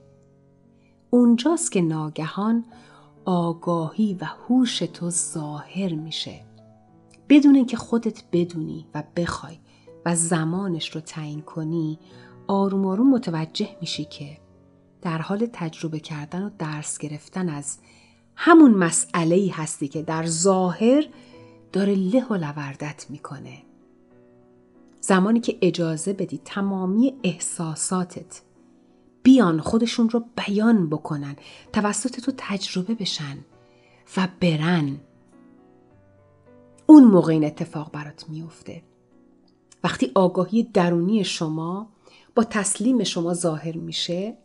اونجاست 1.10 1.72
که 1.72 1.82
ناگهان 1.82 2.64
آگاهی 3.24 4.16
و 4.20 4.24
هوش 4.24 4.78
تو 4.78 5.10
ظاهر 5.10 5.94
میشه. 5.94 6.40
بدون 7.28 7.54
اینکه 7.54 7.76
خودت 7.76 8.22
بدونی 8.32 8.86
و 8.94 9.02
بخوای 9.16 9.58
و 10.06 10.14
زمانش 10.14 10.94
رو 10.94 11.00
تعیین 11.00 11.40
کنی 11.40 11.98
آروم 12.46 12.86
آروم 12.86 13.10
متوجه 13.10 13.68
میشی 13.80 14.04
که 14.04 14.38
در 15.02 15.18
حال 15.18 15.48
تجربه 15.52 16.00
کردن 16.00 16.42
و 16.42 16.50
درس 16.58 16.98
گرفتن 16.98 17.48
از 17.48 17.78
همون 18.36 18.70
مسئله 18.70 19.34
ای 19.34 19.48
هستی 19.48 19.88
که 19.88 20.02
در 20.02 20.26
ظاهر 20.26 21.08
داره 21.72 21.94
له 21.94 22.26
و 22.30 22.34
لوردت 22.34 23.06
می‌کنه. 23.10 23.62
زمانی 25.00 25.40
که 25.40 25.58
اجازه 25.62 26.12
بدی 26.12 26.40
تمامی 26.44 27.14
احساساتت 27.22 28.42
بیان 29.28 29.60
خودشون 29.60 30.10
رو 30.10 30.24
بیان 30.36 30.88
بکنن 30.88 31.36
توسط 31.72 32.20
تو 32.20 32.32
تجربه 32.36 32.94
بشن 32.94 33.38
و 34.16 34.28
برن. 34.40 35.00
اون 36.86 37.04
موقع 37.04 37.32
این 37.32 37.44
اتفاق 37.44 37.92
برات 37.92 38.24
میفته. 38.28 38.82
وقتی 39.84 40.12
آگاهی 40.14 40.62
درونی 40.62 41.24
شما 41.24 41.88
با 42.34 42.44
تسلیم 42.44 43.04
شما 43.04 43.34
ظاهر 43.34 43.76
میشه 43.76 44.36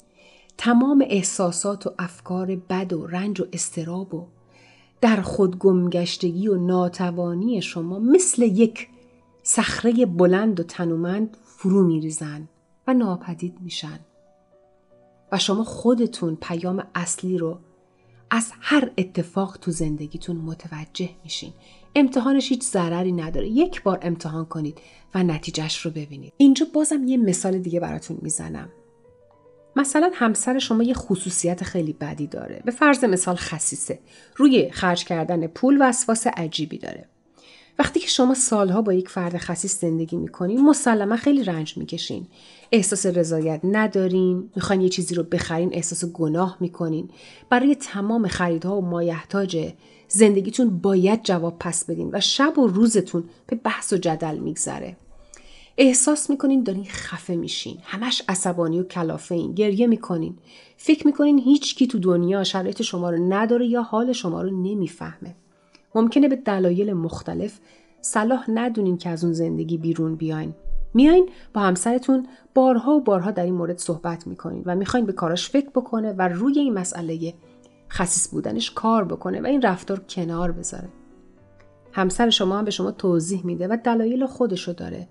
تمام 0.58 1.06
احساسات 1.08 1.88
و 1.88 1.94
افکار 2.00 2.56
بد 2.56 2.94
و 2.94 3.08
رنج 3.08 3.42
و 3.42 3.46
استراب 3.54 4.14
و 4.14 4.28
در 5.02 5.22
خود 5.22 5.58
گمگشتگی 5.58 6.48
و 6.48 6.56
ناتوانی 6.56 7.62
شما 7.62 8.00
مثل 8.00 8.42
یک 8.42 8.88
صخره 9.44 10.06
بلند 10.06 10.60
و 10.60 10.64
تنومند 10.64 11.38
فرو 11.44 11.84
میریزن 11.84 12.48
و 12.88 12.94
ناپدید 12.94 13.58
میشن. 13.62 14.00
و 15.34 15.38
شما 15.38 15.64
خودتون 15.64 16.38
پیام 16.42 16.84
اصلی 16.96 17.38
رو 17.38 17.60
از 18.30 18.52
هر 18.60 18.92
اتفاق 18.98 19.58
تو 19.58 19.72
زندگیتون 19.72 20.36
متوجه 20.36 21.10
میشین. 21.24 21.54
امتحانش 21.96 22.50
هیچ 22.50 22.64
ضرری 22.64 23.12
نداره. 23.12 23.48
یک 23.48 23.84
بار 23.84 24.00
امتحان 24.02 24.46
کنید 24.46 24.78
و 25.16 25.24
نتیجهش 25.24 25.78
رو 25.86 25.92
ببینید. 25.92 26.34
اینجا 26.38 26.66
بازم 26.74 27.04
یه 27.08 27.18
مثال 27.18 27.58
دیگه 27.58 27.80
براتون 27.80 28.18
می‌زنم. 28.22 28.70
مثلا 29.76 30.12
همسر 30.14 30.60
شما 30.60 30.84
یه 30.84 30.94
خصوصیت 30.94 31.64
خیلی 31.64 31.94
بدی 31.94 32.28
داره. 32.28 32.62
به 32.66 32.72
فرض 32.72 33.04
مثال 33.04 33.36
خصیصه 33.36 34.00
روی 34.36 34.72
خرج 34.72 35.06
کردن 35.06 35.48
پول 35.48 35.78
وسواس 35.82 36.28
عجیبی 36.28 36.78
داره. 36.78 37.10
وقتی 37.80 38.00
که 38.00 38.08
شما 38.08 38.34
سالها 38.34 38.82
با 38.82 38.94
یک 38.94 39.10
فرد 39.10 39.38
خصیص 39.38 39.82
زندگی 39.82 40.18
می‌کنین 40.18 40.66
مسلما 40.66 41.16
خیلی 41.16 41.44
رنج 41.44 41.78
می‌کشین. 41.78 42.28
احساس 42.72 43.06
رضایت 43.06 43.60
ندارین 43.64 44.50
می‌خواین 44.56 44.82
یه 44.82 44.90
چیزی 44.90 45.16
رو 45.16 45.24
بخرین 45.24 45.70
احساس 45.74 46.06
گناه 46.06 46.58
می‌کنین. 46.60 47.10
برای 47.50 47.76
تمام 47.76 48.28
خریدها 48.28 48.78
و 48.78 48.86
مایحتاج 48.86 49.74
زندگیتون 50.08 50.78
باید 50.78 51.24
جواب 51.24 51.60
پس 51.60 51.86
بدین 51.86 52.10
و 52.14 52.20
شب 52.20 52.60
و 52.60 52.68
روزتون 52.68 53.24
به 53.48 53.56
بحث 53.56 53.94
و 53.94 53.98
جدل 53.98 54.38
میگذره. 54.38 54.98
احساس 55.78 56.30
می‌کنین 56.30 56.64
دارین 56.64 56.86
خفه 56.86 57.36
میشین. 57.36 57.78
همش 57.84 58.24
عصبانی 58.28 58.80
و 58.80 58.84
کلافه 58.84 59.36
این 59.36 59.54
گریه 59.54 59.88
می‌کنین. 59.88 60.38
فکر 60.78 61.08
می‌کنین 61.08 61.40
هیچ 61.40 61.76
کی 61.76 61.88
تو 61.88 62.00
دنیا 62.00 62.44
شرایط 62.44 62.82
شما 62.82 63.10
رو 63.10 63.34
نداره 63.34 63.68
یا 63.68 63.82
حال 63.82 64.14
شما 64.14 64.42
رو 64.42 64.50
نمی‌فهمه. 64.50 65.36
ممکنه 65.96 66.28
به 66.28 66.36
دلایل 66.36 66.94
مختلف 66.94 67.60
صلاح 68.02 68.46
ندونین 68.52 68.98
که 68.98 69.10
از 69.10 69.24
اون 69.24 69.34
زندگی 69.34 69.78
بیرون 69.78 70.16
بیاین. 70.16 70.54
میاین 70.94 71.30
با 71.54 71.62
همسرتون 71.62 72.28
بارها 72.54 72.92
و 72.92 73.02
بارها 73.02 73.32
در 73.32 73.44
این 73.44 73.54
مورد 73.54 73.78
صحبت 73.78 74.28
می‌کنین 74.28 74.64
و 74.66 74.76
می‌خواین 74.76 75.06
به 75.06 75.14
کاراش 75.14 75.50
فکر 75.50 75.70
بکنه 75.70 76.14
و 76.14 76.28
روی 76.28 76.60
این 76.60 76.74
مسئله 76.74 77.34
خصیص 77.92 78.28
بودنش 78.28 78.72
کار 78.72 79.06
بکنه 79.06 79.42
و 79.42 79.46
این 79.46 79.62
رفتار 79.62 80.00
کنار 80.00 80.52
بذاره. 80.52 80.90
همسر 81.92 82.30
شما 82.30 82.58
هم 82.58 82.66
به 82.66 82.72
شما 82.72 82.92
توضیح 82.92 83.46
میده 83.46 83.68
و 83.68 83.78
دلایل 83.84 84.26
خودشو 84.26 84.72
داره 84.72 85.08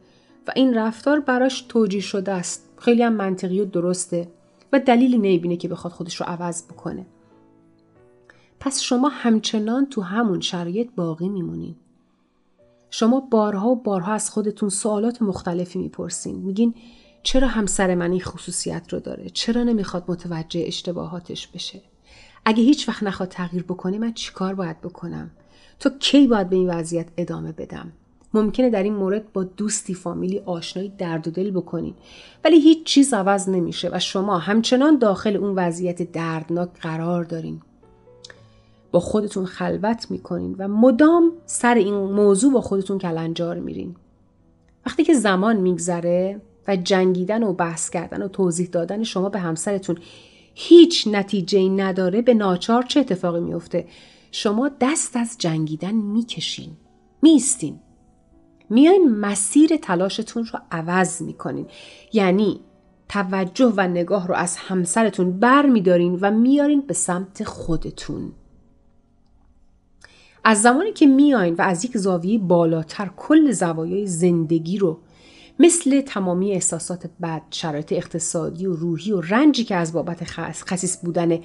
و 0.48 0.52
این 0.56 0.74
رفتار 0.74 1.20
براش 1.20 1.62
توجیه 1.62 2.00
شده 2.00 2.32
است. 2.32 2.68
خیلی 2.78 3.02
هم 3.02 3.12
منطقی 3.12 3.60
و 3.60 3.64
درسته 3.64 4.28
و 4.72 4.80
دلیلی 4.80 5.18
نمی‌بینه 5.18 5.56
که 5.56 5.68
بخواد 5.68 5.92
خودش 5.92 6.14
رو 6.16 6.26
عوض 6.26 6.62
بکنه. 6.62 7.06
پس 8.64 8.80
شما 8.80 9.08
همچنان 9.08 9.86
تو 9.86 10.02
همون 10.02 10.40
شرایط 10.40 10.88
باقی 10.96 11.28
میمونین. 11.28 11.74
شما 12.90 13.20
بارها 13.20 13.68
و 13.68 13.82
بارها 13.82 14.12
از 14.12 14.30
خودتون 14.30 14.68
سوالات 14.68 15.22
مختلفی 15.22 15.78
می‌پرسین. 15.78 16.36
میگین 16.36 16.74
چرا 17.22 17.48
همسر 17.48 17.94
من 17.94 18.10
این 18.10 18.20
خصوصیت 18.20 18.92
رو 18.92 19.00
داره؟ 19.00 19.28
چرا 19.28 19.62
نمی‌خواد 19.62 20.04
متوجه 20.08 20.64
اشتباهاتش 20.66 21.46
بشه؟ 21.46 21.82
اگه 22.44 22.62
هیچ 22.62 22.88
وقت 22.88 23.02
نخواد 23.02 23.28
تغییر 23.28 23.62
بکنه 23.62 23.98
من 23.98 24.12
چیکار 24.12 24.54
باید 24.54 24.80
بکنم؟ 24.80 25.30
تو 25.80 25.90
کی 25.90 26.26
باید 26.26 26.48
به 26.48 26.56
این 26.56 26.70
وضعیت 26.70 27.08
ادامه 27.16 27.52
بدم؟ 27.52 27.92
ممکنه 28.34 28.70
در 28.70 28.82
این 28.82 28.94
مورد 28.94 29.32
با 29.32 29.44
دوستی 29.44 29.94
فامیلی 29.94 30.38
آشنایی 30.38 30.92
درد 30.98 31.28
و 31.28 31.30
دل 31.30 31.50
بکنین. 31.50 31.94
ولی 32.44 32.60
هیچ 32.60 32.84
چیز 32.84 33.14
عوض 33.14 33.48
نمیشه 33.48 33.90
و 33.92 33.98
شما 33.98 34.38
همچنان 34.38 34.98
داخل 34.98 35.36
اون 35.36 35.54
وضعیت 35.54 36.12
دردناک 36.12 36.68
قرار 36.80 37.24
دارین. 37.24 37.60
با 38.92 39.00
خودتون 39.00 39.46
خلوت 39.46 40.10
می‌کنین 40.10 40.54
و 40.58 40.68
مدام 40.68 41.32
سر 41.46 41.74
این 41.74 41.94
موضوع 41.94 42.52
با 42.52 42.60
خودتون 42.60 42.98
کلنجار 42.98 43.58
میرین. 43.58 43.96
وقتی 44.86 45.04
که 45.04 45.14
زمان 45.14 45.56
میگذره 45.56 46.40
و 46.68 46.76
جنگیدن 46.76 47.42
و 47.42 47.52
بحث 47.52 47.90
کردن 47.90 48.22
و 48.22 48.28
توضیح 48.28 48.66
دادن 48.66 49.02
شما 49.02 49.28
به 49.28 49.38
همسرتون 49.38 49.98
هیچ 50.54 51.08
نتیجه 51.08 51.68
نداره 51.68 52.22
به 52.22 52.34
ناچار 52.34 52.82
چه 52.82 53.00
اتفاقی 53.00 53.40
میفته 53.40 53.86
شما 54.32 54.70
دست 54.80 55.16
از 55.16 55.36
جنگیدن 55.38 55.94
می‌کشین. 55.94 56.70
میستین 57.22 57.80
میاین 58.70 59.08
مسیر 59.08 59.76
تلاشتون 59.76 60.44
رو 60.44 60.58
عوض 60.70 61.22
می‌کنین. 61.22 61.66
یعنی 62.12 62.60
توجه 63.08 63.72
و 63.76 63.88
نگاه 63.88 64.28
رو 64.28 64.34
از 64.34 64.56
همسرتون 64.56 65.38
بر 65.38 65.66
میدارین 65.66 66.18
و 66.20 66.30
میارین 66.30 66.80
به 66.80 66.94
سمت 66.94 67.44
خودتون. 67.44 68.32
از 70.44 70.62
زمانی 70.62 70.92
که 70.92 71.06
میاین 71.06 71.54
و 71.54 71.62
از 71.62 71.84
یک 71.84 71.96
زاویه 71.96 72.38
بالاتر 72.38 73.10
کل 73.16 73.52
زوایای 73.52 74.06
زندگی 74.06 74.78
رو 74.78 74.98
مثل 75.58 76.00
تمامی 76.00 76.52
احساسات 76.52 77.10
بد، 77.22 77.42
شرایط 77.50 77.92
اقتصادی 77.92 78.66
و 78.66 78.72
روحی 78.72 79.12
و 79.12 79.20
رنجی 79.20 79.64
که 79.64 79.76
از 79.76 79.92
بابت 79.92 80.24
خصیص 80.64 81.04
بودن 81.04 81.38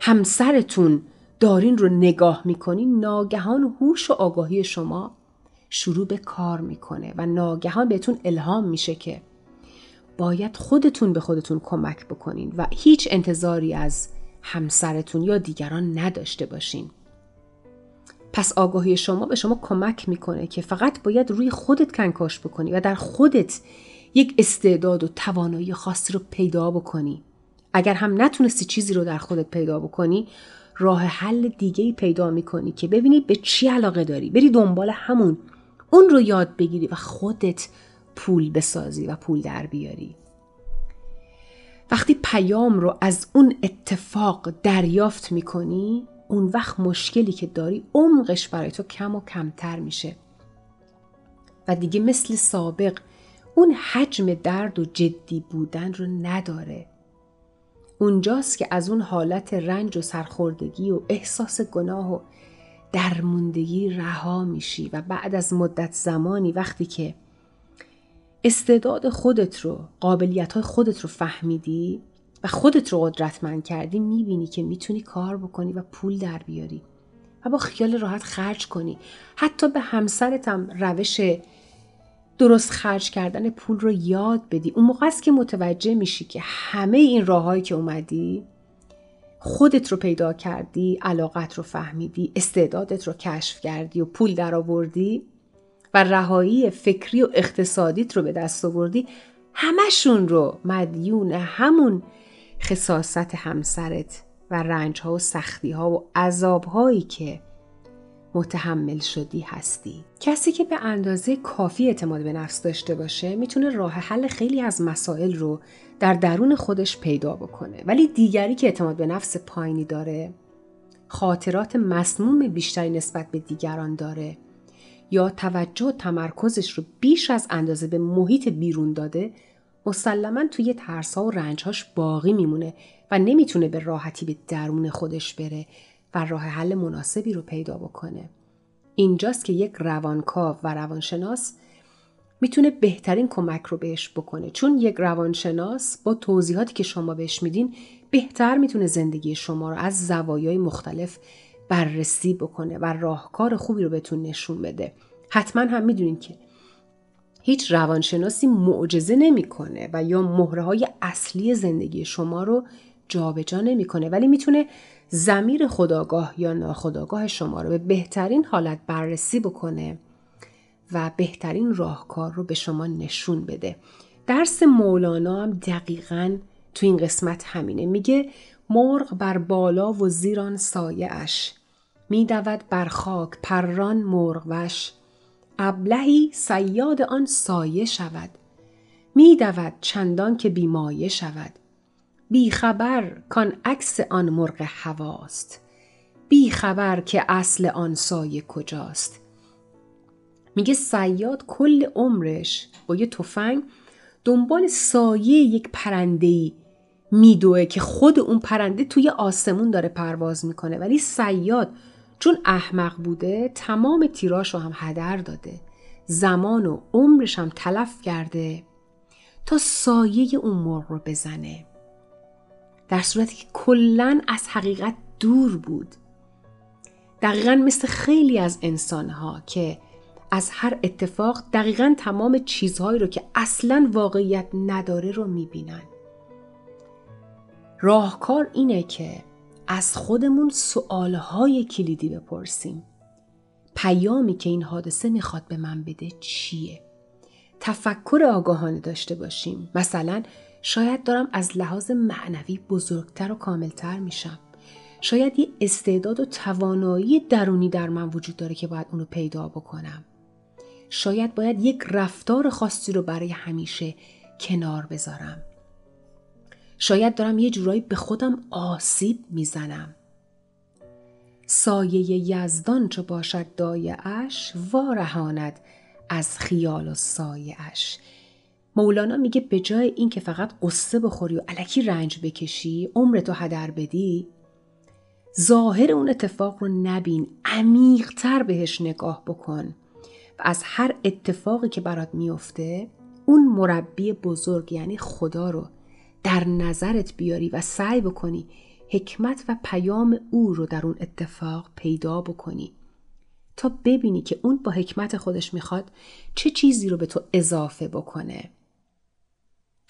همسرتون 0.00 1.02
دارین 1.40 1.78
رو 1.78 1.88
نگاه 1.88 2.42
می‌کنین 2.44 3.00
ناگهان 3.00 3.74
هوش 3.80 4.10
و 4.10 4.12
آگاهی 4.12 4.64
شما 4.64 5.16
شروع 5.70 6.06
به 6.06 6.18
کار 6.18 6.60
می‌کنه 6.60 7.14
و 7.16 7.26
ناگهان 7.26 7.88
بهتون 7.88 8.18
الهام 8.24 8.64
میشه 8.64 8.94
که 8.94 9.22
باید 10.18 10.56
خودتون 10.56 11.12
به 11.12 11.20
خودتون 11.20 11.60
کمک 11.60 12.06
بکنین 12.06 12.52
و 12.56 12.66
هیچ 12.70 13.08
انتظاری 13.10 13.74
از 13.74 14.08
همسرتون 14.42 15.22
یا 15.22 15.38
دیگران 15.38 15.98
نداشته 15.98 16.46
باشین. 16.46 16.90
پس 18.32 18.52
آگاهی 18.52 18.96
شما 18.96 19.26
به 19.26 19.34
شما 19.34 19.58
کمک 19.62 20.08
می‌کنه 20.08 20.46
که 20.46 20.62
فقط 20.62 21.02
باید 21.02 21.30
روی 21.30 21.50
خودت 21.50 21.92
کنکاش 21.92 22.40
بکنی 22.40 22.72
و 22.72 22.80
در 22.80 22.94
خودت 22.94 23.60
یک 24.14 24.34
استعداد 24.38 25.04
و 25.04 25.08
توانایی 25.16 25.72
خاصی 25.72 26.12
رو 26.12 26.20
پیدا 26.30 26.70
بکنی. 26.70 27.22
اگر 27.72 27.94
هم 27.94 28.22
نتونستی 28.22 28.64
چیزی 28.64 28.94
رو 28.94 29.04
در 29.04 29.18
خودت 29.18 29.50
پیدا 29.50 29.80
بکنی 29.80 30.28
راه 30.78 31.02
حل 31.02 31.48
دیگه 31.48 31.84
ای 31.84 31.92
پیدا 31.92 32.30
می‌کنی 32.30 32.72
که 32.72 32.88
ببینی 32.88 33.20
به 33.20 33.36
چی 33.36 33.68
علاقه 33.68 34.04
داری 34.04 34.30
بری 34.30 34.50
دنبال 34.50 34.90
همون 34.90 35.38
اون 35.90 36.08
رو 36.08 36.20
یاد 36.20 36.56
بگیری 36.56 36.86
و 36.86 36.94
خودت 36.94 37.68
پول 38.16 38.50
بسازی 38.50 39.06
و 39.06 39.16
پول 39.16 39.40
در 39.40 39.66
بیاری 39.66 40.14
وقتی 41.90 42.18
پیام 42.22 42.80
رو 42.80 42.98
از 43.00 43.26
اون 43.34 43.54
اتفاق 43.62 44.50
دریافت 44.62 45.32
می‌کنی 45.32 46.08
اون 46.32 46.50
وقت 46.54 46.80
مشکلی 46.80 47.32
که 47.32 47.46
داری 47.46 47.84
عمقش 47.94 48.48
برای 48.48 48.70
تو 48.70 48.82
کم 48.82 49.14
و 49.14 49.20
کمتر 49.20 49.80
میشه. 49.80 50.16
و 51.68 51.76
دیگه 51.76 52.00
مثل 52.00 52.34
سابق 52.34 52.98
اون 53.54 53.72
حجم 53.72 54.34
درد 54.34 54.78
و 54.78 54.84
جدی 54.84 55.44
بودن 55.50 55.92
رو 55.92 56.06
نداره. 56.06 56.86
اونجاست 57.98 58.58
که 58.58 58.68
از 58.70 58.90
اون 58.90 59.00
حالت 59.00 59.54
رنج 59.54 59.96
و 59.96 60.02
سرخوردگی 60.02 60.90
و 60.90 61.00
احساس 61.08 61.60
گناه 61.60 62.12
و 62.12 62.20
درموندگی 62.92 63.90
رها 63.90 64.44
میشی 64.44 64.90
و 64.92 65.02
بعد 65.02 65.34
از 65.34 65.52
مدت 65.52 65.92
زمانی 65.92 66.52
وقتی 66.52 66.86
که 66.86 67.14
استعداد 68.44 69.08
خودت 69.08 69.60
رو 69.60 69.80
قابلیت 70.00 70.52
های 70.52 70.62
خودت 70.62 71.00
رو 71.00 71.08
فهمیدی 71.08 72.02
و 72.44 72.48
خودت 72.48 72.92
رو 72.92 73.00
قدرتمند 73.00 73.64
کردی 73.64 73.98
می‌بینی 73.98 74.46
که 74.46 74.62
می‌تونی 74.62 75.00
کار 75.00 75.36
بکنی 75.36 75.72
و 75.72 75.82
پول 75.82 76.18
در 76.18 76.38
بیاری 76.46 76.82
و 77.44 77.50
با 77.50 77.58
خیال 77.58 77.98
راحت 77.98 78.22
خرج 78.22 78.68
کنی. 78.68 78.98
حتی 79.36 79.68
به 79.68 79.80
همسرت 79.80 80.48
هم 80.48 80.70
روش 80.80 81.20
درست 82.38 82.70
خرج 82.70 83.10
کردن 83.10 83.50
پول 83.50 83.80
رو 83.80 83.92
یاد 83.92 84.42
بدی. 84.50 84.70
اون 84.70 84.84
موقع 84.84 85.06
است 85.06 85.22
که 85.22 85.32
متوجه 85.32 85.94
میشی 85.94 86.24
که 86.24 86.40
همه 86.42 86.98
این 86.98 87.26
راههایی 87.26 87.62
که 87.62 87.74
اومدی 87.74 88.44
خودت 89.38 89.92
رو 89.92 89.96
پیدا 89.96 90.32
کردی 90.32 90.98
علاقت 91.02 91.54
رو 91.54 91.62
فهمیدی 91.62 92.32
استعدادت 92.36 93.06
رو 93.06 93.12
کشف 93.12 93.60
کردی 93.60 94.00
و 94.00 94.04
پول 94.04 94.34
درآوردی 94.34 95.22
و 95.94 96.04
رهایی 96.04 96.70
فکری 96.70 97.22
و 97.22 97.28
اقتصادیت 97.34 98.16
رو 98.16 98.22
به 98.22 98.32
دست 98.32 98.64
آوردی. 98.64 99.06
همشون 99.54 100.28
رو 100.28 100.58
مدیون 100.64 101.32
همون 101.32 102.02
خصاصت 102.62 103.34
همسرت 103.34 104.22
و 104.50 104.62
رنج 104.62 105.00
ها 105.00 105.14
و 105.14 105.18
سختی 105.18 105.70
ها 105.70 105.90
و 105.90 106.04
عذاب 106.14 106.64
هایی 106.64 107.02
که 107.02 107.40
متحمل 108.34 108.98
شدی 108.98 109.40
هستی. 109.40 110.04
کسی 110.20 110.52
که 110.52 110.64
به 110.64 110.76
اندازه 110.76 111.36
کافی 111.36 111.86
اعتماد 111.86 112.22
به 112.22 112.32
نفس 112.32 112.62
داشته 112.62 112.94
باشه 112.94 113.36
می‌تونه 113.36 113.70
راه 113.70 113.92
حل 113.92 114.26
خیلی 114.26 114.60
از 114.60 114.82
مسائل 114.82 115.34
رو 115.34 115.60
در 116.00 116.14
درون 116.14 116.56
خودش 116.56 116.98
پیدا 116.98 117.36
بکنه. 117.36 117.82
ولی 117.86 118.08
دیگری 118.08 118.54
که 118.54 118.66
اعتماد 118.66 118.96
به 118.96 119.06
نفس 119.06 119.36
پایینی 119.36 119.84
داره 119.84 120.34
خاطرات 121.08 121.76
مسموم 121.76 122.48
بیشتری 122.48 122.90
نسبت 122.90 123.30
به 123.30 123.38
دیگران 123.38 123.94
داره 123.94 124.36
یا 125.10 125.30
توجه 125.30 125.86
و 125.86 125.92
تمرکزش 125.92 126.70
رو 126.70 126.84
بیش 127.00 127.30
از 127.30 127.46
اندازه 127.50 127.86
به 127.86 127.98
محیط 127.98 128.48
بیرون 128.48 128.92
داده 128.92 129.32
مسلما 129.86 130.46
توی 130.50 130.74
ترسها 130.74 131.24
و 131.24 131.30
رنجهاش 131.30 131.84
باقی 131.84 132.32
میمونه 132.32 132.74
و 133.10 133.18
نمی‌تونه 133.18 133.68
به 133.68 133.78
راحتی 133.78 134.26
به 134.26 134.36
درون 134.48 134.90
خودش 134.90 135.34
بره 135.34 135.66
و 136.14 136.24
راه 136.24 136.42
حل 136.42 136.74
مناسبی 136.74 137.32
رو 137.32 137.42
پیدا 137.42 137.78
بکنه. 137.78 138.30
اینجاست 138.94 139.44
که 139.44 139.52
یک 139.52 139.72
روانکاو 139.78 140.56
و 140.62 140.74
روانشناس 140.74 141.54
می‌تونه 142.40 142.70
بهترین 142.70 143.28
کمک 143.28 143.62
رو 143.62 143.76
بهش 143.76 144.08
بکنه 144.08 144.50
چون 144.50 144.78
یک 144.78 144.94
روانشناس 144.98 145.98
با 146.04 146.14
توضیحاتی 146.14 146.74
که 146.74 146.82
شما 146.82 147.14
بهش 147.14 147.42
میدین 147.42 147.74
بهتر 148.10 148.58
می‌تونه 148.58 148.86
زندگی 148.86 149.34
شما 149.34 149.70
رو 149.70 149.76
از 149.76 150.06
زوایای 150.06 150.58
مختلف 150.58 151.18
بررسی 151.68 152.34
بکنه 152.34 152.78
و 152.78 152.84
راهکار 152.84 153.56
خوبی 153.56 153.84
رو 153.84 153.90
بهتون 153.90 154.22
نشون 154.22 154.62
بده 154.62 154.92
حتما 155.28 155.62
هم 155.62 155.84
می‌دونین 155.84 156.18
که 156.18 156.34
هیچ 157.42 157.72
روانشناسی 157.72 158.46
معجزه 158.46 159.16
نمی‌کنه 159.16 159.90
و 159.92 160.04
یا 160.04 160.22
مهره 160.22 160.62
های 160.62 160.88
اصلی 161.02 161.54
زندگی 161.54 162.04
شما 162.04 162.42
رو 162.42 162.64
جابجا 163.08 163.60
نمی‌کنه 163.60 164.08
ولی 164.08 164.28
می‌تونه 164.28 164.66
زمیر 165.08 165.66
خداگاه 165.66 166.34
یا 166.38 166.52
ناخداگاه 166.52 167.26
شما 167.26 167.62
رو 167.62 167.70
به 167.70 167.78
بهترین 167.78 168.44
حالت 168.44 168.78
بررسی 168.86 169.40
بکنه 169.40 169.98
و 170.92 171.10
بهترین 171.16 171.74
راهکار 171.74 172.32
رو 172.32 172.44
به 172.44 172.54
شما 172.54 172.86
نشون 172.86 173.44
بده. 173.44 173.76
درس 174.26 174.62
مولانا 174.62 175.42
هم 175.42 175.50
دقیقا 175.50 176.36
تو 176.74 176.86
این 176.86 176.96
قسمت 176.96 177.44
همینه. 177.46 177.86
میگه 177.86 178.30
مرغ 178.70 179.14
بر 179.18 179.38
بالا 179.38 179.92
و 179.92 180.08
زیران 180.08 180.56
سایه 180.56 181.08
اش 181.10 181.54
میدود 182.08 182.64
بر 182.70 182.84
خاک 182.84 183.30
پران 183.42 183.96
مرغ 183.96 184.42
وش 184.46 184.92
ابلهی 185.58 186.30
سیاد 186.32 187.02
آن 187.02 187.26
سایه 187.26 187.84
شود. 187.84 188.30
میدود 189.14 189.72
چندان 189.80 190.36
که 190.36 190.48
بیمایه 190.48 191.08
شود. 191.08 191.52
بی 192.30 192.50
خبر 192.50 193.22
کان 193.28 193.52
عکس 193.64 194.00
آن 194.00 194.30
مرغ 194.30 194.56
هواست. 194.58 195.60
بی 196.28 196.50
خبر 196.50 197.00
که 197.00 197.24
اصل 197.28 197.66
آن 197.66 197.94
سایه 197.94 198.40
کجاست. 198.40 199.20
میگه 200.56 200.74
سیاد 200.74 201.44
کل 201.46 201.86
عمرش 201.94 202.68
با 202.86 202.96
یه 202.96 203.06
تفنگ 203.06 203.62
دنبال 204.24 204.66
سایه 204.66 205.38
یک 205.38 205.68
پرنده 205.72 206.52
میدوه 207.12 207.64
که 207.64 207.80
خود 207.80 208.18
اون 208.18 208.38
پرنده 208.38 208.84
توی 208.84 209.08
آسمون 209.08 209.70
داره 209.70 209.88
پرواز 209.88 210.44
می‌کنه. 210.44 210.78
ولی 210.78 210.98
سیاد 210.98 211.72
چون 212.22 212.38
احمق 212.44 212.96
بوده 212.96 213.50
تمام 213.54 214.06
تیراش 214.06 214.54
رو 214.54 214.60
هم 214.60 214.72
هدر 214.74 215.16
داده. 215.16 215.60
زمان 216.06 216.66
و 216.66 216.80
عمرش 216.92 217.38
هم 217.38 217.50
تلف 217.56 218.02
کرده 218.02 218.62
تا 219.46 219.58
سایه 219.58 220.36
اون 220.36 220.56
مرغ 220.56 220.84
رو 220.88 221.00
بزنه. 221.06 221.66
در 222.88 223.00
صورتی 223.00 223.36
که 223.36 223.46
کلا 223.52 224.20
از 224.28 224.48
حقیقت 224.48 224.94
دور 225.20 225.56
بود. 225.56 225.88
دقیقا 227.22 227.54
مثل 227.54 227.88
خیلی 227.88 228.38
از 228.38 228.58
انسانها 228.62 229.42
که 229.46 229.78
از 230.30 230.50
هر 230.52 230.78
اتفاق 230.82 231.42
دقیقا 231.52 231.94
تمام 231.98 232.38
چیزهایی 232.38 232.98
رو 232.98 233.06
که 233.06 233.22
اصلا 233.34 233.90
واقعیت 233.92 234.46
نداره 234.54 235.10
رو 235.10 235.26
می‌بینن. 235.26 235.82
راهکار 237.80 238.50
اینه 238.52 238.82
که 238.82 239.31
از 239.74 239.96
خودمون 239.96 240.50
سوالهای 240.50 241.64
کلیدی 241.64 242.08
بپرسیم. 242.08 242.82
پیامی 243.74 244.36
که 244.36 244.50
این 244.50 244.62
حادثه 244.62 245.10
می‌خواد 245.10 245.42
به 245.48 245.56
من 245.56 245.84
بده 245.84 246.08
چیه؟ 246.20 246.82
تفکر 247.60 248.22
آگاهانه 248.32 248.80
داشته 248.80 249.14
باشیم. 249.14 249.70
مثلا 249.74 250.22
شاید 250.62 251.04
دارم 251.04 251.28
از 251.32 251.56
لحاظ 251.56 251.90
معنوی 251.90 252.58
بزرگتر 252.58 253.32
و 253.32 253.34
کاملتر 253.34 253.98
میشم. 253.98 254.38
شاید 255.00 255.38
یه 255.38 255.48
استعداد 255.60 256.20
و 256.20 256.24
توانایی 256.24 257.20
درونی 257.20 257.68
در 257.68 257.88
من 257.88 258.08
وجود 258.08 258.36
داره 258.36 258.54
که 258.54 258.66
باید 258.66 258.86
اونو 258.92 259.04
پیدا 259.04 259.48
بکنم. 259.48 260.04
شاید 260.90 261.34
باید 261.34 261.60
یک 261.60 261.82
رفتار 261.90 262.50
خاصی 262.50 262.92
رو 262.92 263.02
برای 263.02 263.28
همیشه 263.28 263.94
کنار 264.40 264.86
بذارم. 264.90 265.42
شاید 266.82 267.14
دارم 267.14 267.38
یه 267.38 267.50
جورایی 267.50 267.80
به 267.80 267.96
خودم 267.96 268.38
آسیب 268.50 269.24
می‌زنم. 269.30 269.94
سایه 271.46 272.30
یزدان 272.30 272.88
چو 272.88 273.02
باشد 273.02 273.46
اش 274.04 274.52
وارهاند 274.72 275.60
از 276.08 276.38
خیال 276.38 276.88
و 276.88 276.94
سایه 276.94 277.56
اش 277.58 277.98
مولانا 278.76 279.16
میگه 279.16 279.40
به 279.40 279.60
جای 279.60 279.92
اینکه 279.96 280.20
فقط 280.20 280.52
قصه 280.62 280.98
بخوری 280.98 281.36
و 281.36 281.42
علکی 281.48 281.82
رنج 281.82 282.20
بکشی 282.22 282.90
عمرتو 282.94 283.32
هدر 283.32 283.70
بدی. 283.70 284.28
ظاهر 285.40 285.92
اون 285.92 286.08
اتفاق 286.08 286.56
رو 286.60 286.68
نبین 286.68 287.26
عمیقتر 287.44 288.42
بهش 288.42 288.80
نگاه 288.80 289.22
بکن. 289.26 289.64
و 290.38 290.42
از 290.44 290.62
هر 290.64 290.94
اتفاقی 291.04 291.68
که 291.68 291.80
برات 291.80 292.08
میفته 292.14 292.88
اون 293.26 293.48
مربی 293.48 294.12
بزرگ 294.12 294.72
یعنی 294.72 294.98
خدا 294.98 295.50
رو 295.50 295.68
در 296.24 296.48
نظرت 296.48 297.16
بیاری 297.16 297.48
و 297.48 297.60
سعی 297.60 298.00
بکنی 298.00 298.48
حکمت 298.90 299.44
و 299.48 299.56
پیام 299.64 300.20
او 300.30 300.54
رو 300.54 300.66
در 300.66 300.86
اون 300.86 300.96
اتفاق 301.00 301.70
پیدا 301.76 302.20
بکنی. 302.20 302.72
تا 303.56 303.72
ببینی 303.84 304.22
که 304.22 304.40
اون 304.42 304.56
با 304.56 304.72
حکمت 304.72 305.16
خودش 305.16 305.54
می‌خواد 305.54 305.90
چه 306.34 306.50
چیزی 306.50 306.88
رو 306.88 306.96
به 306.96 307.06
تو 307.06 307.20
اضافه 307.32 307.88
بکنه. 307.88 308.50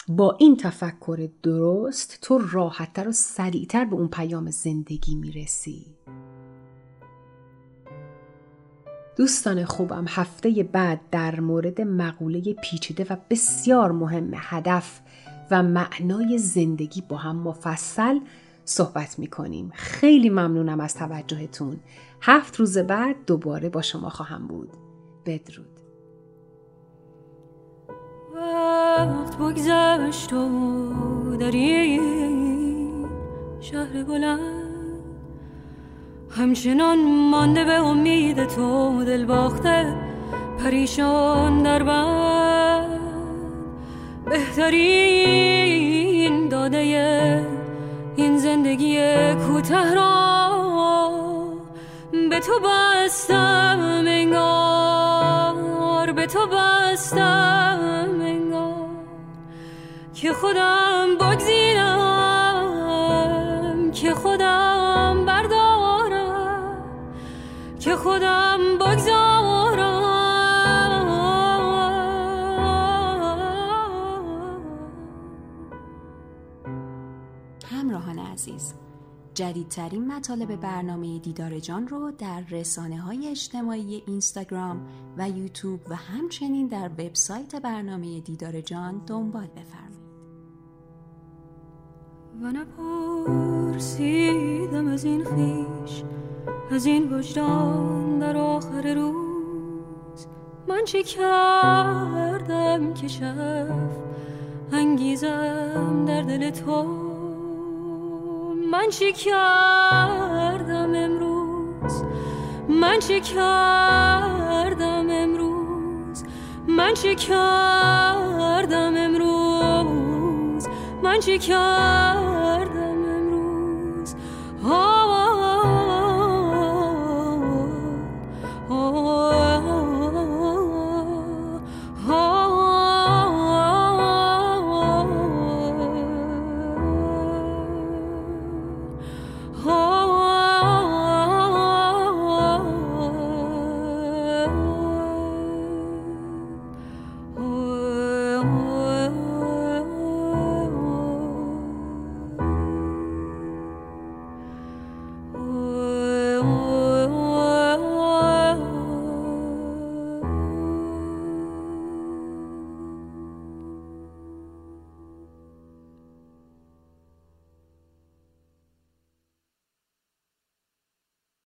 با 0.08 0.36
این 0.40 0.56
تفکر 0.56 1.28
درست 1.42 2.18
تو 2.22 2.38
راحتتر 2.52 3.08
و 3.08 3.12
سریعتر 3.12 3.84
به 3.84 3.96
اون 3.96 4.08
پیام 4.08 4.50
زندگی 4.50 5.14
می‌رسی. 5.14 5.86
دوستان 9.16 9.64
خوبم 9.64 10.04
هفته 10.08 10.68
بعد 10.72 11.00
در 11.10 11.40
مورد 11.40 11.80
مقوله 11.80 12.40
پیچیده 12.40 13.06
و 13.10 13.16
بسیار 13.30 13.92
مهم 13.92 14.30
هدف 14.34 15.00
و 15.50 15.62
معنای 15.62 16.38
زندگی 16.38 17.00
با 17.00 17.16
هم 17.16 17.36
مفصل 17.36 18.18
صحبت 18.64 19.18
می 19.18 19.26
کنیم. 19.26 19.70
خیلی 19.74 20.30
ممنونم 20.30 20.80
از 20.80 20.94
توجهتون. 20.94 21.80
هفت 22.20 22.56
روز 22.56 22.78
بعد 22.78 23.16
دوباره 23.26 23.68
با 23.68 23.82
شما 23.82 24.08
خواهم 24.08 24.46
بود. 24.46 24.70
بدرود. 25.26 25.80
وقت 28.34 29.36
بگذشت 29.36 30.32
و 30.32 31.36
در 31.36 31.52
شهر 33.60 34.04
بلند 34.04 34.62
همچنان 36.30 36.98
مانده 37.30 37.64
به 37.64 37.72
امید 37.72 38.46
تو 38.46 39.04
دل 39.04 39.24
باخته 39.24 39.96
پریشان 40.58 41.62
در 41.62 41.82
بند 41.82 43.00
بهترین 44.24 45.21
زندگی 48.72 49.34
کوته 49.34 49.94
را 49.94 50.52
به 52.30 52.40
تو 52.40 52.52
بستم 52.60 54.04
انگار 54.06 55.32
به 56.12 56.26
تو 56.26 56.46
بستم 56.46 58.10
انگار 58.20 58.88
که 60.14 60.32
خودم 60.32 61.06
بگزینم 61.20 62.70
که 63.92 64.14
خودم 64.14 65.24
بردارم 65.26 66.84
که 67.80 67.96
خودم 67.96 68.51
عزیز 78.32 78.74
جدیدترین 79.34 80.12
مطالب 80.12 80.56
برنامه 80.56 81.18
دیدار 81.18 81.58
جان 81.58 81.88
رو 81.88 82.10
در 82.10 82.40
رسانه 82.50 83.00
های 83.00 83.28
اجتماعی 83.28 84.02
اینستاگرام 84.06 84.86
و 85.18 85.28
یوتیوب 85.28 85.80
و 85.88 85.94
همچنین 85.94 86.66
در 86.66 86.90
وبسایت 86.98 87.56
برنامه 87.56 88.20
دیدار 88.20 88.60
جان 88.60 89.02
دنبال 89.06 89.46
بفرمایید. 89.46 89.92
و 92.42 92.52
نپرسیدم 93.72 94.86
از 94.86 95.04
این 95.04 95.24
خیش 95.24 96.02
از 96.70 96.86
این 96.86 97.12
وجدان 97.12 98.18
در 98.18 98.36
آخر 98.36 98.94
روز 98.94 100.26
من 100.68 100.84
چه 100.84 101.02
کردم 101.02 102.94
که 102.94 103.08
شف 103.08 103.70
انگیزم 104.72 106.04
در 106.06 106.22
دل 106.22 106.50
تو 106.50 107.01
من 108.72 108.88
چی 108.90 109.12
کردم 109.12 110.92
امروز؟ 110.94 112.04
من 112.68 112.98
چی 112.98 113.20
کردم 113.20 115.06
امروز؟ 115.10 116.24
من 116.68 116.94
چی 116.94 117.14
کردم 117.14 118.94
امروز؟ 118.96 120.68
من 121.02 121.20
چی 121.20 121.38
کردم 121.38 122.81